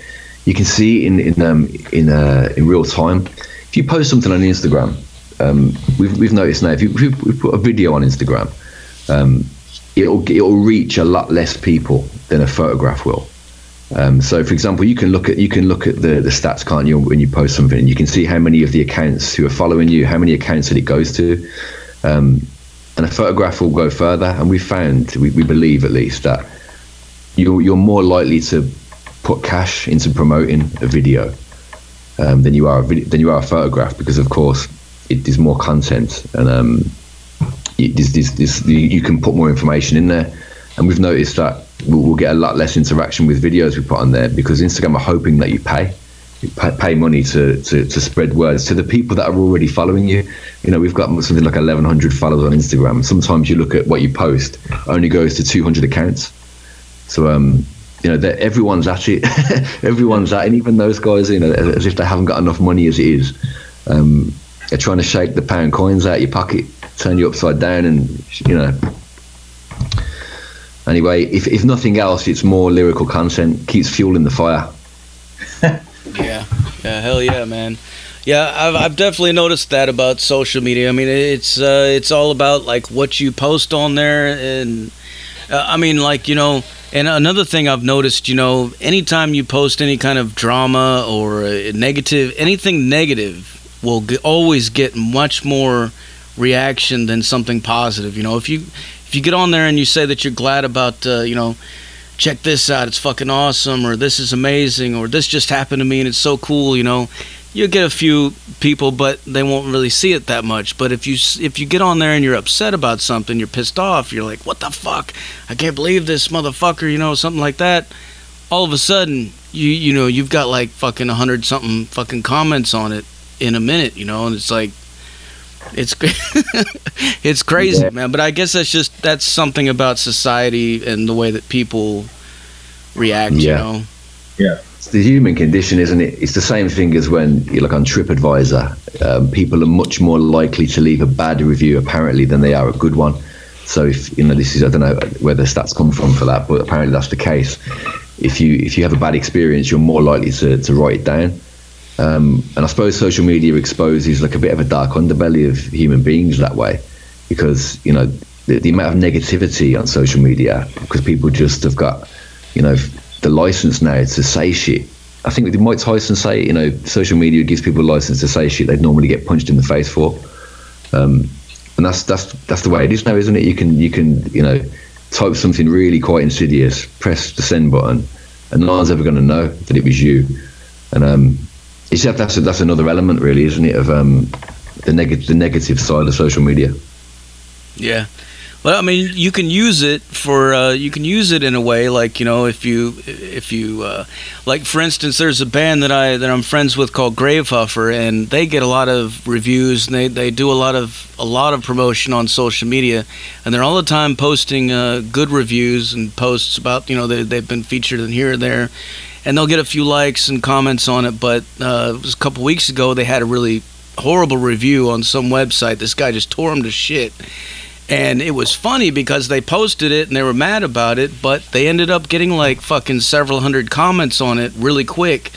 you 0.45 0.53
can 0.53 0.65
see 0.65 1.05
in 1.05 1.19
in 1.19 1.41
um, 1.41 1.69
in 1.91 2.09
uh, 2.09 2.49
in 2.57 2.67
real 2.67 2.83
time. 2.83 3.25
If 3.25 3.77
you 3.77 3.83
post 3.83 4.09
something 4.09 4.31
on 4.31 4.41
Instagram, 4.41 4.95
um, 5.39 5.73
we've 5.99 6.17
we've 6.17 6.33
noticed 6.33 6.63
now 6.63 6.71
if 6.71 6.81
you 6.81 6.89
if 6.91 7.23
we 7.23 7.33
put 7.33 7.53
a 7.53 7.57
video 7.57 7.93
on 7.93 8.01
Instagram, 8.01 8.49
um, 9.09 9.45
it'll 9.95 10.29
it'll 10.29 10.57
reach 10.57 10.97
a 10.97 11.05
lot 11.05 11.31
less 11.31 11.57
people 11.57 12.05
than 12.27 12.41
a 12.41 12.47
photograph 12.47 13.05
will. 13.05 13.27
Um, 13.93 14.21
so, 14.21 14.43
for 14.43 14.53
example, 14.53 14.85
you 14.85 14.95
can 14.95 15.09
look 15.09 15.27
at 15.27 15.37
you 15.37 15.49
can 15.49 15.67
look 15.67 15.85
at 15.85 15.95
the, 15.95 16.21
the 16.21 16.29
stats, 16.29 16.65
can't 16.65 16.87
you, 16.87 16.97
when 16.97 17.19
you 17.19 17.27
post 17.27 17.55
something, 17.55 17.87
you 17.87 17.95
can 17.95 18.07
see 18.07 18.23
how 18.25 18.39
many 18.39 18.63
of 18.63 18.71
the 18.71 18.81
accounts 18.81 19.35
who 19.35 19.45
are 19.45 19.49
following 19.49 19.89
you, 19.89 20.05
how 20.05 20.17
many 20.17 20.33
accounts 20.33 20.69
that 20.69 20.77
it 20.77 20.85
goes 20.85 21.11
to, 21.17 21.45
um, 22.03 22.41
and 22.95 23.05
a 23.05 23.09
photograph 23.09 23.59
will 23.59 23.69
go 23.69 23.89
further. 23.89 24.27
And 24.27 24.49
we 24.49 24.59
found, 24.59 25.15
we, 25.17 25.31
we 25.31 25.43
believe 25.43 25.83
at 25.83 25.91
least, 25.91 26.23
that 26.23 26.45
you're 27.35 27.61
you're 27.61 27.75
more 27.75 28.01
likely 28.01 28.39
to 28.41 28.71
put 29.23 29.43
cash 29.43 29.87
into 29.87 30.09
promoting 30.09 30.61
a 30.81 30.87
video 30.87 31.33
um, 32.19 32.43
than 32.43 32.53
you 32.53 32.67
are 32.67 32.79
a 32.79 32.83
video, 32.83 33.05
than 33.05 33.19
you 33.19 33.31
are 33.31 33.39
a 33.39 33.43
photograph 33.43 33.97
because, 33.97 34.17
of 34.17 34.29
course, 34.29 34.67
it 35.09 35.27
is 35.27 35.37
more 35.37 35.57
content 35.57 36.25
and 36.33 36.49
um, 36.49 36.83
it, 37.77 37.95
this, 37.95 38.65
you 38.65 39.01
can 39.01 39.21
put 39.21 39.35
more 39.35 39.49
information 39.49 39.97
in 39.97 40.07
there. 40.07 40.33
And 40.77 40.87
we've 40.87 40.99
noticed 40.99 41.35
that 41.35 41.65
we'll, 41.87 42.15
get 42.15 42.31
a 42.31 42.37
lot 42.37 42.55
less 42.55 42.77
interaction 42.77 43.25
with 43.27 43.43
videos 43.43 43.77
we 43.77 43.83
put 43.83 43.99
on 43.99 44.11
there 44.11 44.29
because 44.29 44.61
Instagram 44.61 44.95
are 44.95 44.99
hoping 44.99 45.37
that 45.39 45.49
you 45.49 45.59
pay. 45.59 45.93
You 46.41 46.49
pay, 46.49 46.75
pay 46.79 46.95
money 46.95 47.23
to, 47.23 47.61
to, 47.61 47.85
to 47.85 48.01
spread 48.01 48.33
words 48.33 48.65
to 48.65 48.73
the 48.73 48.83
people 48.83 49.15
that 49.17 49.27
are 49.27 49.35
already 49.35 49.67
following 49.67 50.07
you. 50.07 50.27
You 50.63 50.71
know, 50.71 50.79
we've 50.79 50.93
got 50.93 51.07
something 51.23 51.43
like 51.43 51.55
1,100 51.55 52.13
followers 52.13 52.43
on 52.45 52.51
Instagram. 52.51 53.03
Sometimes 53.03 53.49
you 53.49 53.57
look 53.57 53.75
at 53.75 53.85
what 53.85 54.01
you 54.01 54.11
post, 54.11 54.57
only 54.87 55.09
goes 55.09 55.35
to 55.35 55.43
200 55.43 55.83
accounts. 55.83 56.33
So, 57.07 57.29
um, 57.29 57.65
you 58.03 58.09
know, 58.09 58.17
that 58.17 58.39
everyone's 58.39 58.87
it. 58.87 59.23
everyone's 59.83 60.33
at. 60.33 60.45
And 60.45 60.55
even 60.55 60.77
those 60.77 60.99
guys, 60.99 61.29
you 61.29 61.39
know, 61.39 61.51
as 61.51 61.85
if 61.85 61.95
they 61.95 62.05
haven't 62.05 62.25
got 62.25 62.39
enough 62.39 62.59
money 62.59 62.87
as 62.87 62.99
it 62.99 63.05
is. 63.05 63.37
Um, 63.87 64.33
they're 64.69 64.77
trying 64.77 64.97
to 64.97 65.03
shake 65.03 65.35
the 65.35 65.41
pound 65.41 65.73
coins 65.73 66.05
out 66.05 66.21
your 66.21 66.31
pocket, 66.31 66.65
turn 66.97 67.17
you 67.17 67.27
upside 67.27 67.59
down, 67.59 67.85
and 67.85 68.09
you 68.47 68.57
know. 68.57 68.77
Anyway, 70.87 71.25
if 71.25 71.47
if 71.47 71.63
nothing 71.63 71.99
else, 71.99 72.27
it's 72.27 72.43
more 72.43 72.71
lyrical 72.71 73.05
content, 73.05 73.67
keeps 73.67 73.89
fueling 73.89 74.23
the 74.23 74.31
fire. 74.31 74.69
yeah, 76.15 76.45
yeah, 76.83 77.01
hell 77.01 77.21
yeah, 77.21 77.45
man. 77.45 77.77
Yeah, 78.23 78.51
I've 78.55 78.75
I've 78.75 78.95
definitely 78.95 79.33
noticed 79.33 79.71
that 79.71 79.89
about 79.89 80.19
social 80.19 80.63
media. 80.63 80.89
I 80.89 80.91
mean, 80.91 81.07
it's 81.07 81.59
uh, 81.59 81.87
it's 81.89 82.11
all 82.11 82.31
about 82.31 82.63
like 82.63 82.87
what 82.89 83.19
you 83.19 83.31
post 83.31 83.73
on 83.73 83.95
there, 83.95 84.37
and 84.39 84.89
uh, 85.49 85.65
I 85.67 85.77
mean, 85.77 85.97
like 85.97 86.27
you 86.27 86.35
know 86.35 86.63
and 86.93 87.07
another 87.07 87.45
thing 87.45 87.67
I've 87.67 87.83
noticed, 87.83 88.27
you 88.27 88.35
know, 88.35 88.71
anytime 88.81 89.33
you 89.33 89.43
post 89.43 89.81
any 89.81 89.97
kind 89.97 90.19
of 90.19 90.35
drama 90.35 91.05
or 91.07 91.41
negative, 91.73 92.33
anything 92.37 92.89
negative 92.89 93.79
will 93.83 94.01
get, 94.01 94.23
always 94.23 94.69
get 94.69 94.95
much 94.95 95.45
more 95.45 95.91
reaction 96.37 97.05
than 97.05 97.23
something 97.23 97.61
positive. 97.61 98.17
You 98.17 98.23
know, 98.23 98.37
if 98.37 98.49
you 98.49 98.59
if 98.59 99.15
you 99.15 99.21
get 99.21 99.33
on 99.33 99.51
there 99.51 99.67
and 99.67 99.77
you 99.77 99.85
say 99.85 100.05
that 100.05 100.23
you're 100.23 100.33
glad 100.33 100.65
about, 100.65 101.05
uh, 101.05 101.21
you 101.21 101.35
know, 101.35 101.55
check 102.17 102.41
this 102.43 102.69
out, 102.69 102.87
it's 102.87 102.99
fucking 102.99 103.29
awesome, 103.29 103.85
or 103.85 103.95
this 103.95 104.19
is 104.19 104.31
amazing, 104.31 104.95
or 104.95 105.07
this 105.07 105.27
just 105.27 105.49
happened 105.49 105.81
to 105.81 105.85
me 105.85 105.99
and 105.99 106.07
it's 106.07 106.17
so 106.17 106.37
cool, 106.37 106.77
you 106.77 106.83
know, 106.83 107.09
you'll 107.53 107.67
get 107.67 107.85
a 107.85 107.89
few 107.89 108.33
people, 108.59 108.91
but 108.91 109.23
they 109.25 109.43
won't 109.43 109.71
really 109.71 109.89
see 109.89 110.13
it 110.13 110.27
that 110.27 110.43
much. 110.43 110.77
But 110.77 110.91
if 110.91 111.05
you 111.05 111.13
if 111.13 111.59
you 111.59 111.65
get 111.65 111.81
on 111.81 111.99
there 111.99 112.11
and 112.11 112.23
you're 112.23 112.35
upset 112.35 112.73
about 112.73 113.01
something, 113.01 113.37
you're 113.37 113.47
pissed 113.47 113.79
off, 113.79 114.13
you're 114.13 114.23
like, 114.23 114.45
"What 114.45 114.59
the 114.59 114.69
fuck? 114.69 115.13
I 115.49 115.55
can't 115.55 115.75
believe 115.75 116.05
this 116.05 116.29
motherfucker," 116.29 116.91
you 116.91 116.97
know, 116.97 117.15
something 117.15 117.41
like 117.41 117.57
that. 117.57 117.87
All 118.49 118.63
of 118.63 118.73
a 118.73 118.77
sudden, 118.77 119.31
you 119.51 119.69
you 119.69 119.93
know, 119.93 120.07
you've 120.07 120.29
got 120.29 120.47
like 120.47 120.69
fucking 120.69 121.09
a 121.09 121.13
hundred 121.13 121.45
something 121.45 121.85
fucking 121.85 122.23
comments 122.23 122.73
on 122.73 122.91
it 122.91 123.05
in 123.39 123.55
a 123.55 123.59
minute, 123.59 123.97
you 123.97 124.05
know, 124.05 124.27
and 124.27 124.35
it's 124.35 124.51
like. 124.51 124.71
It's 125.73 125.95
it's 127.23 127.43
crazy, 127.43 127.83
yeah. 127.83 127.91
man. 127.91 128.11
But 128.11 128.19
I 128.19 128.31
guess 128.31 128.53
that's 128.53 128.71
just 128.71 128.99
that's 129.03 129.23
something 129.23 129.69
about 129.69 129.99
society 129.99 130.83
and 130.83 131.07
the 131.07 131.13
way 131.13 131.29
that 131.29 131.47
people 131.49 132.05
react. 132.95 133.35
Yeah. 133.35 133.51
You 133.51 133.55
know. 133.55 133.83
Yeah 134.39 134.57
it's 134.81 134.89
the 134.89 135.03
human 135.03 135.35
condition, 135.35 135.77
isn't 135.77 136.01
it? 136.01 136.19
It's 136.23 136.33
the 136.33 136.41
same 136.41 136.67
thing 136.67 136.95
as 136.95 137.07
when 137.07 137.43
you 137.43 137.61
look 137.61 137.71
on 137.71 137.85
TripAdvisor. 137.85 139.05
Um, 139.05 139.29
people 139.29 139.61
are 139.61 139.67
much 139.67 140.01
more 140.01 140.17
likely 140.17 140.65
to 140.65 140.81
leave 140.81 141.01
a 141.01 141.05
bad 141.05 141.39
review, 141.39 141.77
apparently, 141.77 142.25
than 142.25 142.41
they 142.41 142.55
are 142.55 142.67
a 142.67 142.73
good 142.73 142.95
one. 142.95 143.13
So 143.65 143.85
if 143.85 144.17
you 144.17 144.23
know, 144.23 144.33
this 144.33 144.55
is 144.55 144.63
I 144.63 144.69
don't 144.69 144.81
know 144.81 144.95
where 145.19 145.35
the 145.35 145.43
stats 145.43 145.75
come 145.75 145.91
from 145.91 146.13
for 146.13 146.25
that, 146.25 146.47
but 146.47 146.61
apparently 146.61 146.91
that's 146.91 147.09
the 147.09 147.15
case. 147.15 147.59
If 148.17 148.41
you 148.41 148.55
if 148.55 148.75
you 148.75 148.81
have 148.81 148.91
a 148.91 148.97
bad 148.97 149.13
experience, 149.13 149.69
you're 149.69 149.79
more 149.79 150.01
likely 150.01 150.31
to, 150.31 150.57
to 150.57 150.73
write 150.73 151.01
it 151.01 151.03
down. 151.03 151.39
Um, 151.99 152.43
and 152.55 152.65
I 152.65 152.67
suppose 152.67 152.97
social 152.97 153.23
media 153.23 153.53
exposes 153.53 154.19
like 154.19 154.33
a 154.33 154.39
bit 154.39 154.51
of 154.51 154.59
a 154.59 154.63
dark 154.63 154.93
underbelly 154.93 155.47
of 155.47 155.59
human 155.59 156.01
beings 156.01 156.39
that 156.39 156.55
way, 156.55 156.79
because 157.29 157.79
you 157.85 157.93
know 157.93 158.07
the, 158.47 158.57
the 158.57 158.69
amount 158.71 158.95
of 158.95 159.03
negativity 159.03 159.79
on 159.79 159.85
social 159.85 160.23
media 160.23 160.67
because 160.79 161.01
people 161.01 161.29
just 161.29 161.61
have 161.61 161.75
got 161.75 162.09
you 162.55 162.63
know 162.63 162.75
the 163.21 163.29
license 163.29 163.81
now 163.81 163.97
to 163.97 164.23
say 164.23 164.51
shit. 164.51 164.83
I 165.23 165.29
think 165.29 165.53
Mike 165.59 165.77
Tyson 165.77 166.15
say, 166.15 166.43
you 166.43 166.53
know, 166.53 166.71
social 166.85 167.17
media 167.17 167.43
gives 167.43 167.61
people 167.61 167.81
a 167.81 167.83
license 167.83 168.19
to 168.21 168.27
say 168.27 168.49
shit 168.49 168.67
they'd 168.67 168.81
normally 168.81 169.07
get 169.07 169.25
punched 169.25 169.49
in 169.49 169.57
the 169.57 169.63
face 169.63 169.87
for. 169.87 170.17
Um, 170.93 171.29
and 171.77 171.85
that's 171.85 172.03
that's 172.03 172.31
that's 172.45 172.63
the 172.63 172.69
way 172.69 172.85
it 172.85 172.91
is 172.91 173.05
now, 173.05 173.15
isn't 173.15 173.35
it? 173.35 173.43
You 173.43 173.55
can 173.55 173.77
you 173.77 173.89
can 173.89 174.23
you 174.33 174.41
know 174.41 174.61
type 175.11 175.35
something 175.35 175.69
really 175.69 175.99
quite 175.99 176.23
insidious, 176.23 176.85
press 176.99 177.33
the 177.33 177.41
send 177.41 177.71
button, 177.71 178.07
and 178.51 178.61
no 178.61 178.77
one's 178.77 178.91
ever 178.91 179.03
going 179.03 179.15
to 179.15 179.21
know 179.21 179.47
that 179.47 179.77
it 179.77 179.83
was 179.83 180.01
you. 180.01 180.27
And 180.93 181.03
um, 181.03 181.37
it's 181.91 182.03
that's 182.03 182.37
a, 182.37 182.41
that's 182.41 182.61
another 182.61 182.87
element, 182.89 183.21
really, 183.21 183.43
isn't 183.43 183.65
it, 183.65 183.75
of 183.75 183.89
um, 183.89 184.27
the 184.85 184.93
negative 184.93 185.27
the 185.27 185.33
negative 185.33 185.79
side 185.79 186.07
of 186.07 186.13
social 186.13 186.41
media. 186.41 186.73
Yeah, 187.75 188.05
well, 188.63 188.77
I 188.77 188.81
mean, 188.81 189.09
you 189.13 189.31
can 189.31 189.49
use 189.49 189.81
it 189.81 190.03
for 190.03 190.53
uh, 190.53 190.71
you 190.71 190.91
can 190.91 191.03
use 191.03 191.31
it 191.31 191.41
in 191.41 191.55
a 191.55 191.61
way 191.61 191.89
like 191.89 192.19
you 192.19 192.27
know 192.27 192.45
if 192.45 192.63
you 192.63 192.93
if 193.07 193.51
you 193.51 193.81
uh, 193.81 194.05
like 194.45 194.65
for 194.65 194.81
instance, 194.81 195.17
there's 195.17 195.41
a 195.41 195.47
band 195.47 195.81
that 195.81 195.91
I 195.91 196.17
that 196.17 196.29
I'm 196.29 196.43
friends 196.43 196.77
with 196.77 196.93
called 196.93 197.15
Gravehuffer, 197.15 197.91
and 197.91 198.27
they 198.27 198.45
get 198.45 198.61
a 198.61 198.67
lot 198.67 198.87
of 198.87 199.27
reviews 199.27 199.87
and 199.87 199.95
they, 199.95 200.07
they 200.07 200.29
do 200.29 200.51
a 200.51 200.53
lot 200.53 200.75
of 200.75 201.15
a 201.17 201.25
lot 201.25 201.55
of 201.55 201.63
promotion 201.63 202.13
on 202.13 202.27
social 202.27 202.67
media, 202.67 203.05
and 203.43 203.53
they're 203.53 203.63
all 203.63 203.77
the 203.77 203.83
time 203.83 204.15
posting 204.15 204.71
uh, 204.71 205.01
good 205.11 205.31
reviews 205.31 205.95
and 205.95 206.15
posts 206.15 206.59
about 206.59 206.87
you 206.87 206.95
know 206.95 207.07
they 207.07 207.23
they've 207.23 207.47
been 207.47 207.63
featured 207.63 207.99
in 207.99 208.11
here 208.11 208.33
and 208.33 208.41
there, 208.43 208.69
and 209.25 209.35
they'll 209.35 209.47
get 209.47 209.59
a 209.59 209.65
few 209.65 209.83
likes 209.85 210.27
and 210.27 210.43
comments 210.43 210.87
on 210.87 211.05
it. 211.05 211.19
But 211.19 211.43
uh, 211.59 211.93
it 211.95 212.03
was 212.03 212.13
a 212.13 212.17
couple 212.17 212.43
weeks 212.43 212.69
ago 212.69 212.93
they 212.93 213.05
had 213.05 213.23
a 213.23 213.25
really 213.25 213.63
horrible 213.97 214.37
review 214.37 214.91
on 214.91 215.01
some 215.01 215.25
website. 215.25 215.79
This 215.79 215.95
guy 215.95 216.11
just 216.11 216.29
tore 216.29 216.51
them 216.51 216.61
to 216.61 216.69
shit 216.69 217.11
and 217.91 218.21
it 218.21 218.31
was 218.31 218.55
funny 218.55 218.89
because 218.89 219.27
they 219.27 219.41
posted 219.41 219.91
it 219.91 220.07
and 220.07 220.15
they 220.15 220.23
were 220.23 220.33
mad 220.33 220.63
about 220.63 220.97
it, 220.97 221.21
but 221.21 221.43
they 221.51 221.67
ended 221.67 221.89
up 221.89 222.07
getting 222.07 222.31
like 222.31 222.61
fucking 222.61 223.01
several 223.01 223.41
hundred 223.41 223.69
comments 223.69 224.21
on 224.21 224.39
it 224.39 224.53
really 224.55 224.85
quick. 224.85 225.29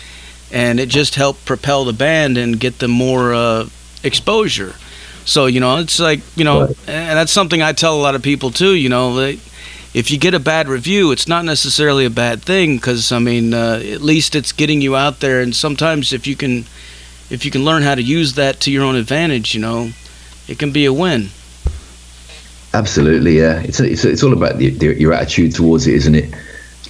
And 0.53 0.79
it 0.79 0.89
just 0.89 1.17
helped 1.17 1.45
propel 1.45 1.85
the 1.85 1.93
band 1.93 2.39
and 2.39 2.61
get 2.61 2.79
them 2.79 2.93
more 2.93 3.35
uh, 3.35 3.69
exposure. 4.05 4.77
So, 5.25 5.47
you 5.47 5.59
know, 5.59 5.79
it's 5.79 5.99
like, 5.99 6.21
you 6.37 6.45
know, 6.45 6.67
and 6.87 7.19
that's 7.19 7.33
something 7.33 7.61
I 7.61 7.73
tell 7.73 7.97
a 7.97 8.01
lot 8.01 8.15
of 8.15 8.23
people 8.23 8.53
too, 8.53 8.75
you 8.75 8.89
know, 8.89 9.17
they, 9.17 9.41
if 9.93 10.13
you 10.13 10.19
get 10.19 10.35
a 10.35 10.39
bad 10.39 10.69
review, 10.69 11.11
it's 11.11 11.27
not 11.27 11.45
necessarily 11.45 12.05
a 12.05 12.11
bad 12.11 12.41
thing 12.43 12.77
because, 12.77 13.11
I 13.11 13.19
mean, 13.19 13.53
uh, 13.53 13.81
at 13.83 14.01
least 14.01 14.37
it's 14.37 14.53
getting 14.53 14.81
you 14.81 14.95
out 14.95 15.19
there. 15.19 15.41
And 15.41 15.57
sometimes 15.57 16.13
if 16.13 16.25
you 16.25 16.37
can, 16.37 16.67
if 17.31 17.45
you 17.45 17.51
can 17.51 17.65
learn 17.65 17.83
how 17.83 17.97
to 17.97 18.03
use 18.03 18.35
that 18.35 18.61
to 18.61 18.71
your 18.71 18.85
own 18.85 18.95
advantage, 18.95 19.57
you 19.57 19.61
know, 19.61 19.91
it 20.47 20.61
can 20.61 20.71
be 20.71 20.85
a 20.85 20.93
win. 20.93 21.31
Absolutely, 22.75 23.39
yeah. 23.39 23.61
It's 23.61 23.79
it's, 23.79 24.05
it's 24.05 24.25
all 24.25 24.33
about 24.33 24.59
the, 24.59 24.71
the, 24.71 25.01
your 25.01 25.13
attitude 25.13 25.55
towards 25.55 25.87
it, 25.87 25.95
isn't 25.95 26.15
it? 26.17 26.35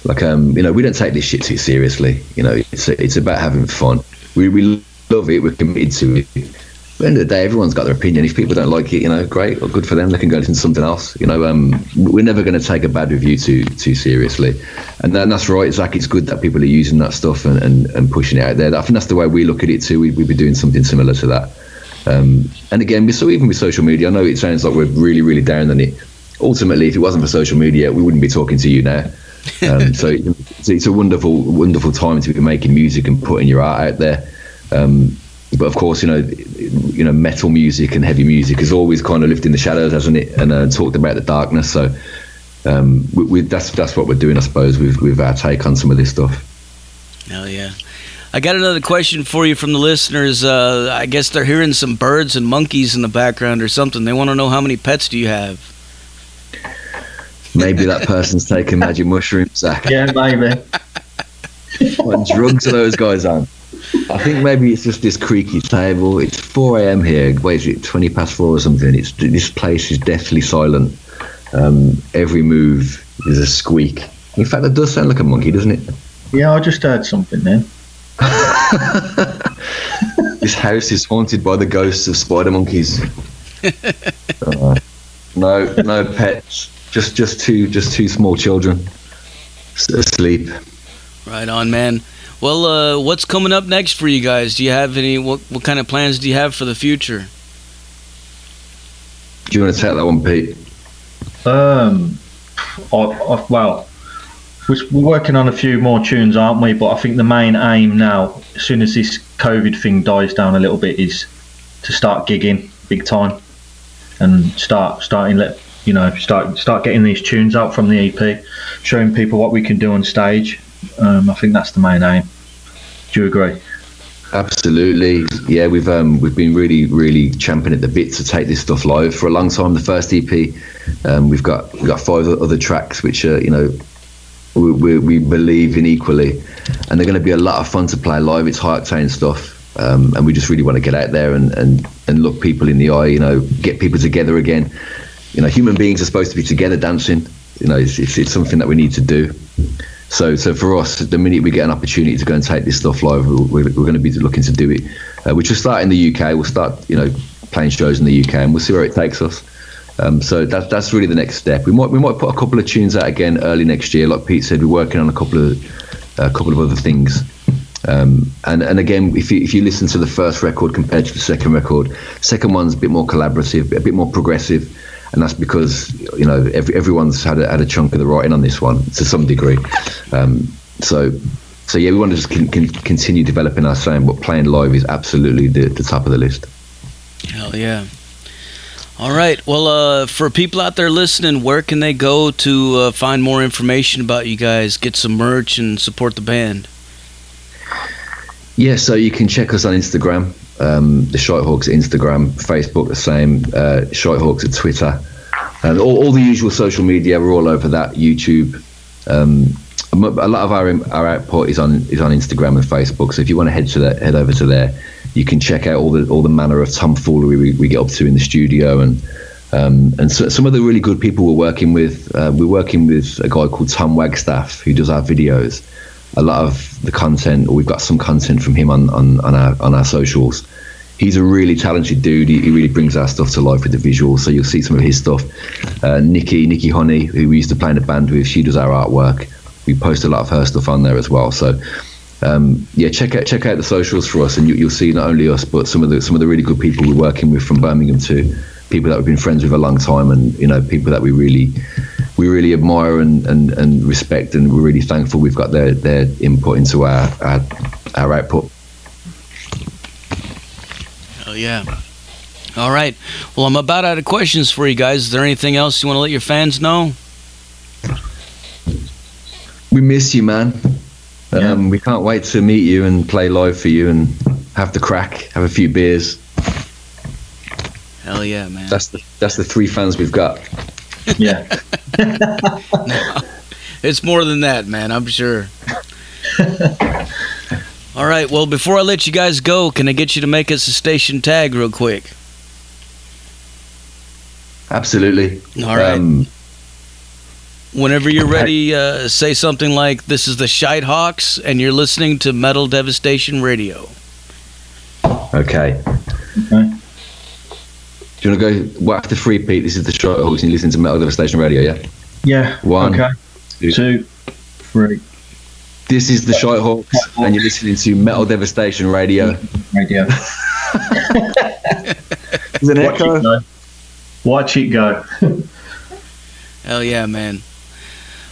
Like, 0.03 0.23
um, 0.23 0.57
you 0.57 0.63
know, 0.63 0.73
we 0.73 0.81
don't 0.81 0.95
take 0.95 1.13
this 1.13 1.25
shit 1.25 1.43
too 1.43 1.57
seriously. 1.57 2.21
You 2.35 2.41
know, 2.41 2.53
it's 2.53 2.89
it's 2.89 3.17
about 3.17 3.39
having 3.39 3.67
fun. 3.67 3.99
We 4.35 4.49
we 4.49 4.83
love 5.11 5.29
it. 5.29 5.43
We're 5.43 5.53
committed 5.53 5.91
to 5.93 6.17
it. 6.17 6.27
at 6.35 6.97
the 6.97 7.05
end 7.05 7.17
of 7.17 7.19
the 7.19 7.25
day, 7.25 7.45
everyone's 7.45 7.75
got 7.75 7.83
their 7.83 7.93
opinion. 7.93 8.25
If 8.25 8.35
people 8.35 8.55
don't 8.55 8.71
like 8.71 8.93
it, 8.93 9.03
you 9.03 9.09
know, 9.09 9.27
great 9.27 9.61
or 9.61 9.67
good 9.67 9.87
for 9.87 9.93
them. 9.93 10.09
They 10.09 10.17
can 10.17 10.29
go 10.29 10.39
listen 10.39 10.55
to 10.55 10.59
something 10.59 10.83
else. 10.83 11.19
You 11.21 11.27
know, 11.27 11.45
um, 11.45 11.79
we're 11.95 12.25
never 12.25 12.41
going 12.41 12.59
to 12.59 12.65
take 12.65 12.83
a 12.83 12.89
bad 12.89 13.11
review 13.11 13.37
too 13.37 13.63
too 13.65 13.93
seriously, 13.93 14.59
and 15.01 15.13
then 15.13 15.29
that's 15.29 15.49
right, 15.49 15.71
Zach. 15.71 15.95
It's 15.95 16.07
good 16.07 16.25
that 16.27 16.41
people 16.41 16.63
are 16.63 16.65
using 16.65 16.97
that 16.97 17.13
stuff 17.13 17.45
and, 17.45 17.61
and, 17.61 17.85
and 17.91 18.09
pushing 18.09 18.39
it 18.39 18.41
out 18.41 18.57
there. 18.57 18.75
I 18.75 18.81
think 18.81 18.93
that's 18.93 19.05
the 19.05 19.15
way 19.15 19.27
we 19.27 19.43
look 19.43 19.61
at 19.61 19.69
it 19.69 19.83
too. 19.83 19.99
We, 19.99 20.09
we'd 20.09 20.27
be 20.27 20.33
doing 20.33 20.55
something 20.55 20.83
similar 20.83 21.13
to 21.13 21.27
that. 21.27 21.51
Um, 22.07 22.49
and 22.71 22.81
again, 22.81 23.11
so 23.11 23.29
even 23.29 23.47
with 23.47 23.57
social 23.57 23.83
media, 23.83 24.07
I 24.07 24.11
know 24.11 24.23
it 24.23 24.37
sounds 24.37 24.63
like 24.63 24.75
we're 24.75 24.85
really 24.85 25.21
really 25.21 25.41
down 25.41 25.71
on 25.71 25.79
it. 25.79 25.93
Ultimately, 26.41 26.87
if 26.87 26.95
it 26.95 26.99
wasn't 26.99 27.23
for 27.23 27.29
social 27.29 27.57
media, 27.57 27.91
we 27.91 28.01
wouldn't 28.01 28.21
be 28.21 28.27
talking 28.27 28.57
to 28.57 28.69
you 28.69 28.81
now. 28.81 29.05
Um, 29.61 29.93
so 29.93 30.07
it's, 30.07 30.69
it's 30.69 30.85
a 30.85 30.91
wonderful 30.91 31.41
wonderful 31.41 31.91
time 31.91 32.21
to 32.21 32.33
be 32.33 32.39
making 32.39 32.73
music 32.73 33.07
and 33.07 33.21
putting 33.21 33.47
your 33.47 33.61
art 33.61 33.93
out 33.93 33.99
there. 33.99 34.27
Um, 34.71 35.17
but 35.57 35.65
of 35.65 35.75
course, 35.75 36.01
you 36.01 36.07
know, 36.07 36.17
you 36.17 37.03
know, 37.03 37.13
metal 37.13 37.49
music 37.49 37.95
and 37.95 38.03
heavy 38.03 38.23
music 38.23 38.59
has 38.59 38.71
always 38.71 39.01
kind 39.01 39.23
of 39.23 39.29
lived 39.29 39.45
in 39.45 39.51
the 39.51 39.57
shadows, 39.57 39.91
hasn't 39.91 40.17
it? 40.17 40.33
And 40.37 40.51
uh, 40.51 40.67
talked 40.69 40.95
about 40.95 41.15
the 41.15 41.21
darkness. 41.21 41.71
So 41.71 41.95
um, 42.65 43.07
we, 43.13 43.25
we, 43.25 43.41
that's 43.41 43.71
that's 43.71 43.95
what 43.95 44.07
we're 44.07 44.15
doing, 44.15 44.37
I 44.37 44.41
suppose, 44.41 44.77
with 44.77 45.01
with 45.01 45.19
our 45.19 45.33
take 45.33 45.65
on 45.65 45.75
some 45.75 45.91
of 45.91 45.97
this 45.97 46.09
stuff. 46.09 46.51
Hell 47.29 47.47
yeah. 47.47 47.71
I 48.35 48.41
got 48.41 48.57
another 48.57 48.81
question 48.81 49.23
for 49.23 49.45
you 49.45 49.55
from 49.55 49.71
the 49.71 49.79
listeners. 49.79 50.43
Uh, 50.43 50.89
I 50.91 51.05
guess 51.05 51.29
they're 51.29 51.45
hearing 51.45 51.71
some 51.71 51.95
birds 51.95 52.35
and 52.35 52.45
monkeys 52.45 52.93
in 52.93 53.01
the 53.01 53.07
background 53.07 53.61
or 53.61 53.69
something. 53.69 54.03
They 54.03 54.11
want 54.11 54.29
to 54.29 54.35
know 54.35 54.49
how 54.49 54.59
many 54.59 54.75
pets 54.75 55.07
do 55.07 55.17
you 55.17 55.29
have? 55.29 55.57
Maybe 57.55 57.85
that 57.85 58.05
person's 58.05 58.45
taking 58.45 58.79
magic 58.79 59.07
mushrooms, 59.07 59.59
Zach. 59.59 59.89
Yeah, 59.89 60.11
maybe. 60.11 60.49
what 61.95 62.27
drugs 62.27 62.67
are 62.67 62.73
those 62.73 62.97
guys 62.97 63.23
on? 63.23 63.43
I 64.09 64.21
think 64.21 64.43
maybe 64.43 64.73
it's 64.73 64.83
just 64.83 65.01
this 65.01 65.15
creaky 65.15 65.61
table. 65.61 66.19
It's 66.19 66.37
4 66.37 66.79
a.m. 66.79 67.05
here. 67.05 67.39
Wait, 67.39 67.61
is 67.61 67.67
it 67.67 67.83
20 67.83 68.09
past 68.09 68.33
four 68.33 68.49
or 68.49 68.59
something? 68.59 68.93
It's 68.95 69.13
this 69.13 69.49
place 69.49 69.91
is 69.91 69.97
deathly 69.97 70.41
silent. 70.41 70.93
Um, 71.53 72.03
every 72.13 72.41
move 72.41 73.01
is 73.27 73.39
a 73.39 73.47
squeak. 73.47 74.03
In 74.35 74.43
fact, 74.43 74.63
that 74.63 74.73
does 74.73 74.93
sound 74.93 75.07
like 75.07 75.21
a 75.21 75.23
monkey, 75.23 75.51
doesn't 75.51 75.71
it? 75.71 75.95
Yeah, 76.33 76.51
I 76.51 76.59
just 76.59 76.83
heard 76.83 77.05
something 77.05 77.39
then. 77.39 77.65
this 80.39 80.53
house 80.53 80.91
is 80.91 81.05
haunted 81.05 81.43
by 81.43 81.55
the 81.55 81.65
ghosts 81.65 82.07
of 82.07 82.17
spider 82.17 82.51
monkeys. 82.51 83.01
Uh, 84.45 84.75
no, 85.35 85.73
no 85.77 86.05
pets. 86.13 86.69
Just, 86.91 87.15
just 87.15 87.39
two, 87.39 87.67
just 87.67 87.93
two 87.93 88.07
small 88.07 88.35
children 88.35 88.87
asleep. 89.75 90.49
Right 91.25 91.49
on, 91.49 91.71
man. 91.71 92.01
Well, 92.41 92.65
uh, 92.65 92.99
what's 92.99 93.25
coming 93.25 93.51
up 93.51 93.65
next 93.65 93.93
for 93.93 94.07
you 94.07 94.21
guys? 94.21 94.55
Do 94.55 94.63
you 94.63 94.71
have 94.71 94.97
any? 94.97 95.17
What 95.17 95.39
what 95.49 95.63
kind 95.63 95.79
of 95.79 95.87
plans 95.87 96.19
do 96.19 96.29
you 96.29 96.35
have 96.35 96.53
for 96.53 96.65
the 96.65 96.75
future? 96.75 97.25
Do 99.45 99.57
you 99.57 99.63
want 99.63 99.75
to 99.75 99.81
take 99.81 99.95
that 99.95 100.05
one, 100.05 100.23
Pete? 100.23 100.57
Um, 101.45 102.17
I, 102.91 102.97
I, 102.97 103.45
well, 103.49 103.87
we're 104.67 105.05
working 105.05 105.35
on 105.35 105.47
a 105.47 105.51
few 105.51 105.79
more 105.79 106.03
tunes, 106.03 106.35
aren't 106.35 106.61
we? 106.61 106.73
But 106.73 106.91
I 106.91 106.99
think 106.99 107.17
the 107.17 107.23
main 107.23 107.55
aim 107.55 107.97
now, 107.97 108.41
as 108.55 108.63
soon 108.63 108.81
as 108.81 108.95
this 108.95 109.19
COVID 109.37 109.79
thing 109.79 110.03
dies 110.03 110.33
down 110.33 110.55
a 110.55 110.59
little 110.59 110.77
bit, 110.77 110.99
is 110.99 111.25
to 111.83 111.93
start 111.93 112.27
gigging 112.27 112.69
big 112.89 113.05
time 113.05 113.39
and 114.19 114.51
start 114.53 115.01
starting 115.01 115.37
let 115.37 115.59
you 115.85 115.93
know 115.93 116.13
start 116.15 116.57
start 116.57 116.83
getting 116.83 117.03
these 117.03 117.21
tunes 117.21 117.55
out 117.55 117.73
from 117.73 117.89
the 117.89 118.09
EP, 118.09 118.43
showing 118.81 119.13
people 119.13 119.39
what 119.39 119.51
we 119.51 119.61
can 119.61 119.77
do 119.77 119.91
on 119.91 120.03
stage. 120.03 120.59
Um, 120.99 121.29
I 121.29 121.33
think 121.35 121.53
that's 121.53 121.71
the 121.71 121.79
main 121.79 122.03
aim. 122.03 122.23
Do 123.11 123.21
you 123.21 123.27
agree? 123.27 123.61
Absolutely, 124.33 125.25
yeah. 125.47 125.67
We've 125.67 125.87
um, 125.87 126.19
we've 126.19 126.35
been 126.35 126.53
really, 126.53 126.87
really 126.87 127.29
champing 127.29 127.73
at 127.73 127.81
the 127.81 127.87
bit 127.87 128.11
to 128.13 128.23
take 128.23 128.47
this 128.47 128.61
stuff 128.61 128.83
live 128.83 129.15
for 129.15 129.27
a 129.27 129.29
long 129.29 129.49
time. 129.49 129.73
The 129.73 129.79
first 129.79 130.11
EP, 130.11 130.53
um, 131.05 131.29
we've 131.29 131.43
got 131.43 131.71
we've 131.73 131.85
got 131.85 131.99
five 131.99 132.27
other 132.27 132.57
tracks 132.57 133.03
which 133.03 133.23
are 133.23 133.39
you 133.39 133.51
know 133.51 133.69
we, 134.55 134.71
we, 134.71 134.99
we 134.99 135.19
believe 135.19 135.77
in 135.77 135.85
equally, 135.85 136.39
and 136.89 136.99
they're 136.99 137.05
going 137.05 137.13
to 137.13 137.19
be 137.19 137.31
a 137.31 137.37
lot 137.37 137.59
of 137.59 137.67
fun 137.67 137.87
to 137.87 137.97
play 137.97 138.19
live. 138.19 138.47
It's 138.47 138.57
high 138.57 138.79
octane 138.79 139.09
stuff, 139.09 139.77
um, 139.79 140.13
and 140.15 140.25
we 140.25 140.33
just 140.33 140.49
really 140.49 140.63
want 140.63 140.75
to 140.75 140.81
get 140.81 140.93
out 140.93 141.11
there 141.11 141.33
and, 141.33 141.53
and 141.53 141.87
and 142.07 142.19
look 142.21 142.41
people 142.41 142.69
in 142.69 142.77
the 142.77 142.89
eye. 142.89 143.07
You 143.07 143.19
know, 143.19 143.41
get 143.61 143.79
people 143.79 143.99
together 143.99 144.37
again. 144.37 144.71
You 145.33 145.41
know, 145.41 145.49
human 145.49 145.75
beings 145.75 146.01
are 146.01 146.05
supposed 146.05 146.31
to 146.31 146.37
be 146.37 146.43
together 146.43 146.77
dancing. 146.77 147.27
You 147.59 147.67
know, 147.67 147.77
it's, 147.77 147.99
it's, 147.99 148.17
it's 148.17 148.31
something 148.31 148.59
that 148.59 148.67
we 148.67 148.75
need 148.75 148.93
to 148.93 149.01
do. 149.01 149.33
So, 150.09 150.35
so 150.35 150.53
for 150.53 150.77
us, 150.77 150.99
the 150.99 151.17
minute 151.17 151.43
we 151.43 151.51
get 151.51 151.65
an 151.65 151.71
opportunity 151.71 152.15
to 152.15 152.25
go 152.25 152.35
and 152.35 152.43
take 152.43 152.63
this 152.63 152.77
stuff 152.77 153.03
live, 153.03 153.27
we're, 153.27 153.63
we're 153.63 153.71
going 153.71 153.93
to 153.93 153.99
be 153.99 154.11
looking 154.11 154.43
to 154.43 154.51
do 154.51 154.71
it. 154.71 154.81
Uh, 155.27 155.35
which 155.35 155.49
will 155.49 155.57
start 155.57 155.81
in 155.81 155.89
the 155.89 156.15
UK. 156.15 156.35
We'll 156.35 156.43
start, 156.43 156.89
you 156.89 156.95
know, 156.95 157.09
playing 157.51 157.71
shows 157.71 157.99
in 157.99 158.05
the 158.05 158.23
UK, 158.23 158.35
and 158.35 158.53
we'll 158.53 158.63
see 158.63 158.73
where 158.73 158.85
it 158.85 158.93
takes 158.93 159.21
us. 159.21 159.43
Um, 159.97 160.21
so 160.21 160.45
that's 160.45 160.67
that's 160.67 160.93
really 160.93 161.07
the 161.07 161.15
next 161.15 161.35
step. 161.35 161.65
We 161.65 161.71
might 161.71 161.89
we 161.89 161.99
might 161.99 162.17
put 162.17 162.33
a 162.33 162.37
couple 162.37 162.59
of 162.59 162.65
tunes 162.65 162.95
out 162.95 163.07
again 163.07 163.43
early 163.43 163.63
next 163.63 163.93
year. 163.93 164.07
Like 164.07 164.25
Pete 164.25 164.43
said, 164.43 164.61
we're 164.61 164.67
working 164.67 164.99
on 164.99 165.09
a 165.09 165.13
couple 165.13 165.51
of 165.51 166.19
a 166.19 166.29
couple 166.29 166.51
of 166.51 166.59
other 166.59 166.75
things. 166.75 167.23
Um, 167.87 168.31
and 168.45 168.63
and 168.63 168.79
again, 168.79 169.15
if 169.15 169.31
you 169.31 169.41
if 169.41 169.53
you 169.53 169.63
listen 169.63 169.87
to 169.89 169.97
the 169.97 170.07
first 170.07 170.43
record 170.43 170.73
compared 170.73 171.05
to 171.05 171.13
the 171.13 171.19
second 171.19 171.53
record, 171.53 171.95
second 172.21 172.53
one's 172.53 172.73
a 172.73 172.77
bit 172.77 172.89
more 172.89 173.05
collaborative, 173.05 173.75
a 173.75 173.79
bit 173.79 173.93
more 173.93 174.11
progressive, 174.11 174.63
and 175.13 175.21
that's 175.21 175.33
because 175.33 175.93
you 176.17 176.25
know 176.25 176.49
every, 176.53 176.75
everyone's 176.75 177.23
had 177.23 177.39
a, 177.39 177.49
had 177.49 177.61
a 177.61 177.65
chunk 177.65 177.93
of 177.93 177.99
the 177.99 178.05
writing 178.05 178.33
on 178.33 178.41
this 178.41 178.61
one 178.61 178.83
to 178.83 179.05
some 179.05 179.25
degree. 179.25 179.57
Um, 180.11 180.47
so 180.81 181.11
so 181.67 181.77
yeah, 181.77 181.91
we 181.91 181.97
want 181.97 182.11
to 182.11 182.15
just 182.15 182.29
con- 182.29 182.47
con- 182.47 182.67
continue 182.67 183.23
developing 183.23 183.65
our 183.65 183.75
sound, 183.75 184.07
but 184.07 184.21
playing 184.21 184.45
live 184.45 184.75
is 184.75 184.85
absolutely 184.85 185.47
the, 185.47 185.69
the 185.69 185.83
top 185.83 186.05
of 186.05 186.11
the 186.11 186.17
list. 186.17 186.45
Hell 187.29 187.55
yeah. 187.55 187.85
All 188.97 189.11
right. 189.11 189.45
Well, 189.45 189.67
uh, 189.67 190.05
for 190.07 190.29
people 190.29 190.61
out 190.61 190.77
there 190.77 190.89
listening, 190.89 191.43
where 191.43 191.61
can 191.61 191.81
they 191.81 191.91
go 191.91 192.31
to 192.31 192.75
uh, 192.77 192.91
find 192.91 193.21
more 193.21 193.43
information 193.43 194.01
about 194.01 194.25
you 194.25 194.37
guys, 194.37 194.77
get 194.77 194.95
some 194.95 195.17
merch, 195.17 195.57
and 195.57 195.77
support 195.77 196.15
the 196.15 196.21
band? 196.21 196.69
Yeah, 198.55 198.77
so 198.77 198.95
you 198.95 199.11
can 199.11 199.27
check 199.27 199.53
us 199.53 199.65
on 199.65 199.73
Instagram, 199.73 200.31
um, 200.61 201.03
the 201.07 201.17
Schytehawkes 201.17 201.67
Instagram, 201.67 202.29
Facebook, 202.29 202.87
the 202.87 202.95
same, 202.95 203.43
uh, 203.53 203.83
Schytehawkes 203.91 204.45
at 204.45 204.53
Twitter, 204.53 204.97
and 205.63 205.77
all, 205.77 206.05
all, 206.05 206.13
the 206.13 206.21
usual 206.21 206.49
social 206.49 206.85
media. 206.85 207.19
We're 207.19 207.33
all 207.33 207.49
over 207.49 207.67
that. 207.67 207.95
YouTube. 207.95 208.63
Um, 209.07 209.47
a 209.91 210.27
lot 210.27 210.43
of 210.43 210.53
our 210.53 210.69
our 210.93 211.07
output 211.07 211.49
is 211.49 211.59
on 211.59 211.75
is 211.89 211.99
on 211.99 212.11
Instagram 212.11 212.55
and 212.55 212.65
Facebook. 212.65 213.13
So 213.13 213.21
if 213.21 213.27
you 213.27 213.35
want 213.35 213.47
to 213.47 213.51
head 213.51 213.67
to 213.69 213.79
that, 213.79 214.01
head 214.01 214.15
over 214.15 214.31
to 214.31 214.45
there 214.45 214.73
you 215.15 215.25
can 215.25 215.39
check 215.39 215.65
out 215.65 215.77
all 215.77 215.91
the 215.91 216.07
all 216.09 216.21
the 216.21 216.29
manner 216.29 216.61
of 216.61 216.71
tomfoolery 216.71 217.37
we, 217.37 217.53
we 217.53 217.67
get 217.67 217.79
up 217.79 217.87
to 217.87 218.05
in 218.05 218.13
the 218.13 218.19
studio 218.19 218.81
and 218.81 219.01
um, 219.55 219.93
and 219.99 220.11
so, 220.11 220.27
some 220.27 220.45
of 220.45 220.53
the 220.53 220.59
really 220.59 220.81
good 220.81 220.99
people 220.99 221.25
we're 221.25 221.33
working 221.33 221.71
with. 221.71 222.13
Uh, 222.13 222.31
we're 222.33 222.47
working 222.47 222.87
with 222.87 223.19
a 223.23 223.29
guy 223.29 223.47
called 223.47 223.69
Tom 223.69 223.95
Wagstaff 223.95 224.61
who 224.61 224.73
does 224.73 224.89
our 224.89 225.01
videos. 225.01 225.63
A 226.17 226.21
lot 226.21 226.43
of 226.43 226.81
the 226.81 226.91
content, 226.91 227.49
we've 227.49 227.65
got 227.65 227.81
some 227.81 227.97
content 227.97 228.41
from 228.41 228.55
him 228.55 228.69
on, 228.69 228.89
on, 228.89 229.19
on 229.21 229.33
our 229.33 229.55
on 229.61 229.73
our 229.73 229.85
socials. 229.85 230.45
He's 230.97 231.15
a 231.15 231.23
really 231.23 231.55
talented 231.55 232.01
dude. 232.01 232.29
He, 232.29 232.41
he, 232.41 232.51
really 232.51 232.69
brings 232.69 232.95
our 232.95 233.07
stuff 233.07 233.31
to 233.31 233.41
life 233.41 233.63
with 233.63 233.71
the 233.71 233.89
visuals. 233.89 234.19
So 234.19 234.31
you'll 234.31 234.45
see 234.45 234.61
some 234.61 234.77
of 234.77 234.81
his 234.81 234.97
stuff. 234.97 235.23
Uh, 235.83 235.99
Nikki 235.99 236.47
Nikki 236.47 236.69
Honey, 236.69 237.05
who 237.05 237.29
we 237.29 237.37
used 237.37 237.49
to 237.49 237.55
play 237.55 237.71
in 237.71 237.77
a 237.77 237.81
band 237.81 238.11
with, 238.11 238.27
she 238.27 238.43
does 238.43 238.57
our 238.57 238.69
artwork. 238.69 239.29
We 239.65 239.75
post 239.75 240.03
a 240.03 240.09
lot 240.09 240.21
of 240.21 240.29
her 240.29 240.45
stuff 240.45 240.67
on 240.67 240.83
there 240.83 240.97
as 240.97 241.09
well. 241.09 241.31
So 241.31 241.59
um, 242.21 242.67
yeah, 242.75 242.89
check 242.89 243.15
out 243.15 243.25
check 243.25 243.45
out 243.45 243.57
the 243.57 243.63
socials 243.63 244.07
for 244.07 244.21
us, 244.21 244.37
and 244.37 244.47
you, 244.47 244.65
will 244.65 244.71
see 244.71 244.91
not 244.91 245.09
only 245.09 245.27
us, 245.27 245.43
but 245.43 245.67
some 245.67 245.83
of 245.83 245.89
the 245.89 246.01
some 246.01 246.15
of 246.15 246.19
the 246.19 246.27
really 246.27 246.43
good 246.43 246.59
people 246.59 246.87
we're 246.87 246.95
working 246.95 247.31
with 247.31 247.43
from 247.43 247.59
Birmingham 247.61 247.99
too. 247.99 248.35
People 248.69 248.89
that 248.89 248.97
we've 248.97 249.05
been 249.05 249.17
friends 249.17 249.43
with 249.43 249.53
a 249.53 249.57
long 249.57 249.77
time, 249.77 250.11
and 250.11 250.33
you 250.39 250.47
know, 250.47 250.61
people 250.61 250.91
that 250.91 251.01
we 251.01 251.11
really 251.11 251.51
we 252.17 252.29
really 252.29 252.53
admire 252.53 252.99
and, 252.99 253.27
and, 253.27 253.51
and 253.51 253.83
respect, 253.83 254.35
and 254.35 254.51
we're 254.51 254.61
really 254.61 254.81
thankful 254.81 255.19
we've 255.19 255.35
got 255.35 255.51
their 255.51 255.73
their 255.73 256.07
input 256.21 256.57
into 256.57 256.83
our 256.83 257.09
our, 257.21 257.41
our 257.95 258.13
output. 258.13 258.49
Oh 261.27 261.33
yeah. 261.33 261.63
All 262.57 262.71
right. 262.71 262.95
Well, 263.35 263.45
I'm 263.45 263.57
about 263.57 263.83
out 263.83 263.97
of 263.97 264.05
questions 264.05 264.49
for 264.49 264.65
you 264.65 264.75
guys. 264.75 265.07
Is 265.07 265.11
there 265.11 265.23
anything 265.23 265.57
else 265.57 265.83
you 265.83 265.87
want 265.87 265.97
to 265.97 266.01
let 266.01 266.11
your 266.11 266.21
fans 266.21 266.61
know? 266.61 266.93
We 269.71 269.81
miss 269.81 270.15
you, 270.15 270.23
man. 270.23 270.53
Yeah. 271.35 271.51
Um, 271.51 271.69
we 271.69 271.79
can't 271.79 272.03
wait 272.03 272.23
to 272.25 272.41
meet 272.41 272.63
you 272.63 272.85
and 272.85 273.07
play 273.07 273.29
live 273.29 273.59
for 273.59 273.67
you 273.67 273.89
and 273.89 274.07
have 274.55 274.73
the 274.73 274.79
crack, 274.79 275.23
have 275.33 275.43
a 275.43 275.49
few 275.49 275.69
beers. 275.69 276.19
Hell 278.03 278.23
yeah, 278.23 278.47
man! 278.47 278.69
That's 278.69 278.89
the 278.89 279.03
that's 279.19 279.35
the 279.35 279.43
three 279.43 279.67
fans 279.67 279.97
we've 279.97 280.11
got. 280.11 280.39
Yeah. 281.17 281.47
no, 281.99 283.19
it's 283.83 284.03
more 284.03 284.23
than 284.23 284.41
that, 284.41 284.67
man. 284.67 284.91
I'm 284.91 285.07
sure. 285.07 285.47
All 287.95 288.05
right. 288.05 288.29
Well, 288.29 288.45
before 288.45 288.77
I 288.77 288.81
let 288.81 289.07
you 289.07 289.13
guys 289.13 289.39
go, 289.39 289.71
can 289.71 289.87
I 289.87 289.93
get 289.93 290.15
you 290.15 290.21
to 290.21 290.27
make 290.27 290.51
us 290.51 290.67
a 290.67 290.73
station 290.73 291.21
tag 291.21 291.55
real 291.55 291.71
quick? 291.71 292.11
Absolutely. 294.69 295.41
All 295.63 295.75
right. 295.77 295.97
Um, 295.97 296.27
Whenever 297.75 298.09
you're 298.09 298.27
ready, 298.27 298.73
uh, 298.73 299.07
say 299.09 299.33
something 299.33 299.71
like, 299.71 300.05
"This 300.05 300.27
is 300.27 300.37
the 300.37 300.45
Schytehawkes, 300.45 301.41
and 301.43 301.59
you're 301.59 301.73
listening 301.73 302.19
to 302.19 302.31
Metal 302.33 302.67
Devastation 302.67 303.41
Radio." 303.41 303.89
Okay. 305.33 305.81
okay. 305.83 306.71
Do 308.21 308.21
you 308.21 308.29
want 308.31 308.39
to 308.39 308.63
go 308.63 308.69
well, 308.79 308.97
after 308.97 309.15
three, 309.15 309.39
Pete? 309.39 309.63
This 309.63 309.75
is 309.75 309.83
the 309.83 309.91
Schytehawkes, 309.91 310.41
and 310.41 310.51
you 310.51 310.51
listen 310.53 310.69
to 310.71 310.77
Metal 310.77 310.99
Devastation 310.99 311.39
Radio, 311.39 311.61
yeah? 311.61 311.77
Yeah. 312.23 312.57
One, 312.61 312.93
Okay. 312.93 313.09
two. 313.59 313.71
Two, 313.71 314.03
three. 314.71 314.99
This 315.89 316.09
is 316.09 316.25
the 316.25 316.33
Schytehawkes, 316.33 316.95
and 317.17 317.35
you're 317.35 317.43
listening 317.43 317.75
to 317.75 317.95
Metal 317.95 318.25
Devastation 318.25 318.87
Radio. 318.87 319.37
Radio. 319.73 320.05
Is 322.61 322.69
an 322.69 322.81
Watch 322.83 323.01
it 323.01 323.21
go. 323.21 323.39
Watch 324.23 324.57
it 324.57 324.67
go. 324.69 325.03
Hell 326.63 326.83
yeah, 326.83 327.05
man. 327.05 327.41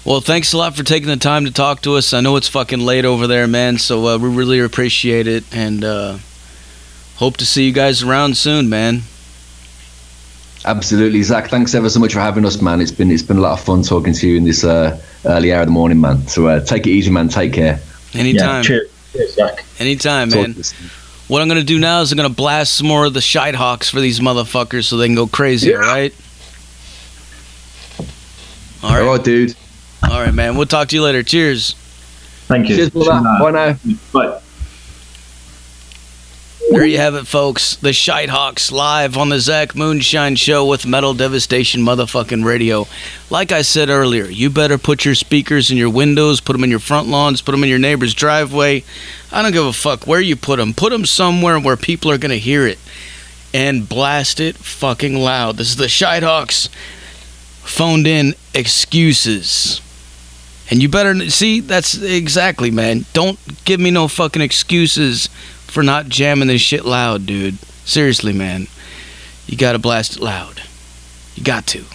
Well, 0.05 0.19
thanks 0.19 0.51
a 0.51 0.57
lot 0.57 0.75
for 0.75 0.83
taking 0.83 1.07
the 1.07 1.15
time 1.15 1.45
to 1.45 1.51
talk 1.51 1.81
to 1.83 1.95
us. 1.95 2.13
I 2.13 2.19
know 2.19 2.35
it's 2.35 2.49
fucking 2.49 2.81
late 2.81 3.05
over 3.05 3.25
there, 3.25 3.47
man. 3.47 3.77
So 3.77 4.05
uh, 4.07 4.17
we 4.17 4.27
really 4.29 4.59
appreciate 4.59 5.27
it, 5.27 5.45
and 5.55 5.81
uh, 5.83 6.17
hope 7.15 7.37
to 7.37 7.45
see 7.45 7.65
you 7.65 7.71
guys 7.71 8.03
around 8.03 8.35
soon, 8.35 8.67
man. 8.69 9.03
Absolutely, 10.65 11.23
Zach. 11.23 11.49
Thanks 11.49 11.73
ever 11.73 11.89
so 11.89 11.99
much 11.99 12.13
for 12.13 12.19
having 12.19 12.45
us, 12.45 12.61
man. 12.61 12.81
It's 12.81 12.91
been 12.91 13.11
it's 13.11 13.23
been 13.23 13.37
a 13.37 13.41
lot 13.41 13.53
of 13.53 13.61
fun 13.65 13.81
talking 13.83 14.13
to 14.13 14.27
you 14.27 14.37
in 14.37 14.43
this 14.43 14.63
uh, 14.63 14.99
early 15.25 15.53
hour 15.53 15.61
of 15.61 15.67
the 15.67 15.71
morning, 15.73 16.01
man. 16.01 16.27
So 16.27 16.47
uh, 16.47 16.59
take 16.59 16.85
it 16.85 16.91
easy, 16.91 17.09
man. 17.11 17.29
Take 17.29 17.53
care. 17.53 17.79
Anytime, 18.13 18.61
Yeah. 18.63 18.67
Cheers. 18.67 18.89
Cheers, 19.13 19.33
Zach. 19.35 19.65
anytime, 19.79 20.29
Talk 20.29 20.47
man. 20.47 20.55
What 21.27 21.41
I'm 21.41 21.47
gonna 21.47 21.63
do 21.63 21.79
now 21.79 22.01
is 22.01 22.11
I'm 22.11 22.17
gonna 22.17 22.29
blast 22.29 22.75
some 22.75 22.87
more 22.87 23.05
of 23.05 23.13
the 23.13 23.19
Schytehawkes 23.21 23.89
for 23.89 23.99
these 24.01 24.19
motherfuckers 24.19 24.83
so 24.85 24.97
they 24.97 25.07
can 25.07 25.15
go 25.15 25.27
crazy. 25.27 25.69
Yeah. 25.71 25.77
All 25.77 25.81
right. 25.81 26.13
All 28.83 28.89
All 28.89 28.97
right, 28.97 29.05
right, 29.05 29.23
dude. 29.23 29.55
All 30.09 30.21
right, 30.21 30.33
man. 30.33 30.57
We'll 30.57 30.67
talk 30.67 30.89
to 30.89 30.95
you 30.95 31.03
later. 31.03 31.23
Cheers. 31.23 31.73
Thank 32.47 32.69
you. 32.69 32.75
Cheers. 32.75 32.89
Bye 32.91 33.21
now. 33.21 33.77
Bye. 34.11 34.39
There 36.71 36.85
you 36.85 36.97
have 36.97 37.13
it, 37.13 37.27
folks. 37.27 37.75
The 37.75 37.89
Schytehawkes 37.89 38.71
live 38.71 39.15
on 39.15 39.29
the 39.29 39.39
Zach 39.39 39.75
Moonshine 39.75 40.35
Show 40.35 40.65
with 40.65 40.87
Metal 40.87 41.13
Devastation 41.13 41.81
motherfucking 41.81 42.43
radio. 42.43 42.87
Like 43.29 43.51
I 43.51 43.61
said 43.61 43.89
earlier, 43.89 44.25
you 44.25 44.49
better 44.49 44.79
put 44.79 45.05
your 45.05 45.13
speakers 45.13 45.69
in 45.69 45.77
your 45.77 45.91
windows, 45.91 46.41
put 46.41 46.53
them 46.53 46.63
in 46.63 46.71
your 46.71 46.79
front 46.79 47.07
lawns, 47.09 47.41
put 47.43 47.51
them 47.51 47.63
in 47.63 47.69
your 47.69 47.77
neighbor's 47.79 48.15
driveway. 48.15 48.83
I 49.31 49.41
don't 49.43 49.51
give 49.51 49.65
a 49.65 49.73
fuck 49.73 50.07
where 50.07 50.21
you 50.21 50.35
put 50.35 50.57
them. 50.57 50.73
Put 50.73 50.91
them 50.91 51.05
somewhere 51.05 51.59
where 51.59 51.77
people 51.77 52.09
are 52.09 52.17
going 52.17 52.31
to 52.31 52.39
hear 52.39 52.65
it 52.65 52.79
and 53.53 53.87
blast 53.87 54.39
it 54.39 54.55
fucking 54.57 55.15
loud. 55.15 55.57
This 55.57 55.69
is 55.69 55.75
the 55.75 55.85
Schytehawkes 55.85 56.69
phoned 57.61 58.07
in 58.07 58.33
excuses. 58.55 59.79
And 60.73 60.81
you 60.81 60.89
better 60.89 61.29
see, 61.29 61.59
that's 61.59 62.01
exactly, 62.01 62.71
man. 62.71 63.05
Don't 63.13 63.37
give 63.63 63.79
me 63.79 63.91
no 63.91 64.07
fucking 64.07 64.41
excuses 64.41 65.27
for 65.67 65.83
not 65.83 66.09
jamming 66.09 66.47
this 66.47 66.61
shit 66.61 66.83
loud, 66.83 67.27
dude. 67.27 67.59
Seriously, 67.85 68.33
man. 68.33 68.65
You 69.45 69.55
gotta 69.55 69.77
blast 69.77 70.15
it 70.15 70.23
loud. 70.23 70.63
You 71.35 71.43
got 71.43 71.67
to. 71.67 71.85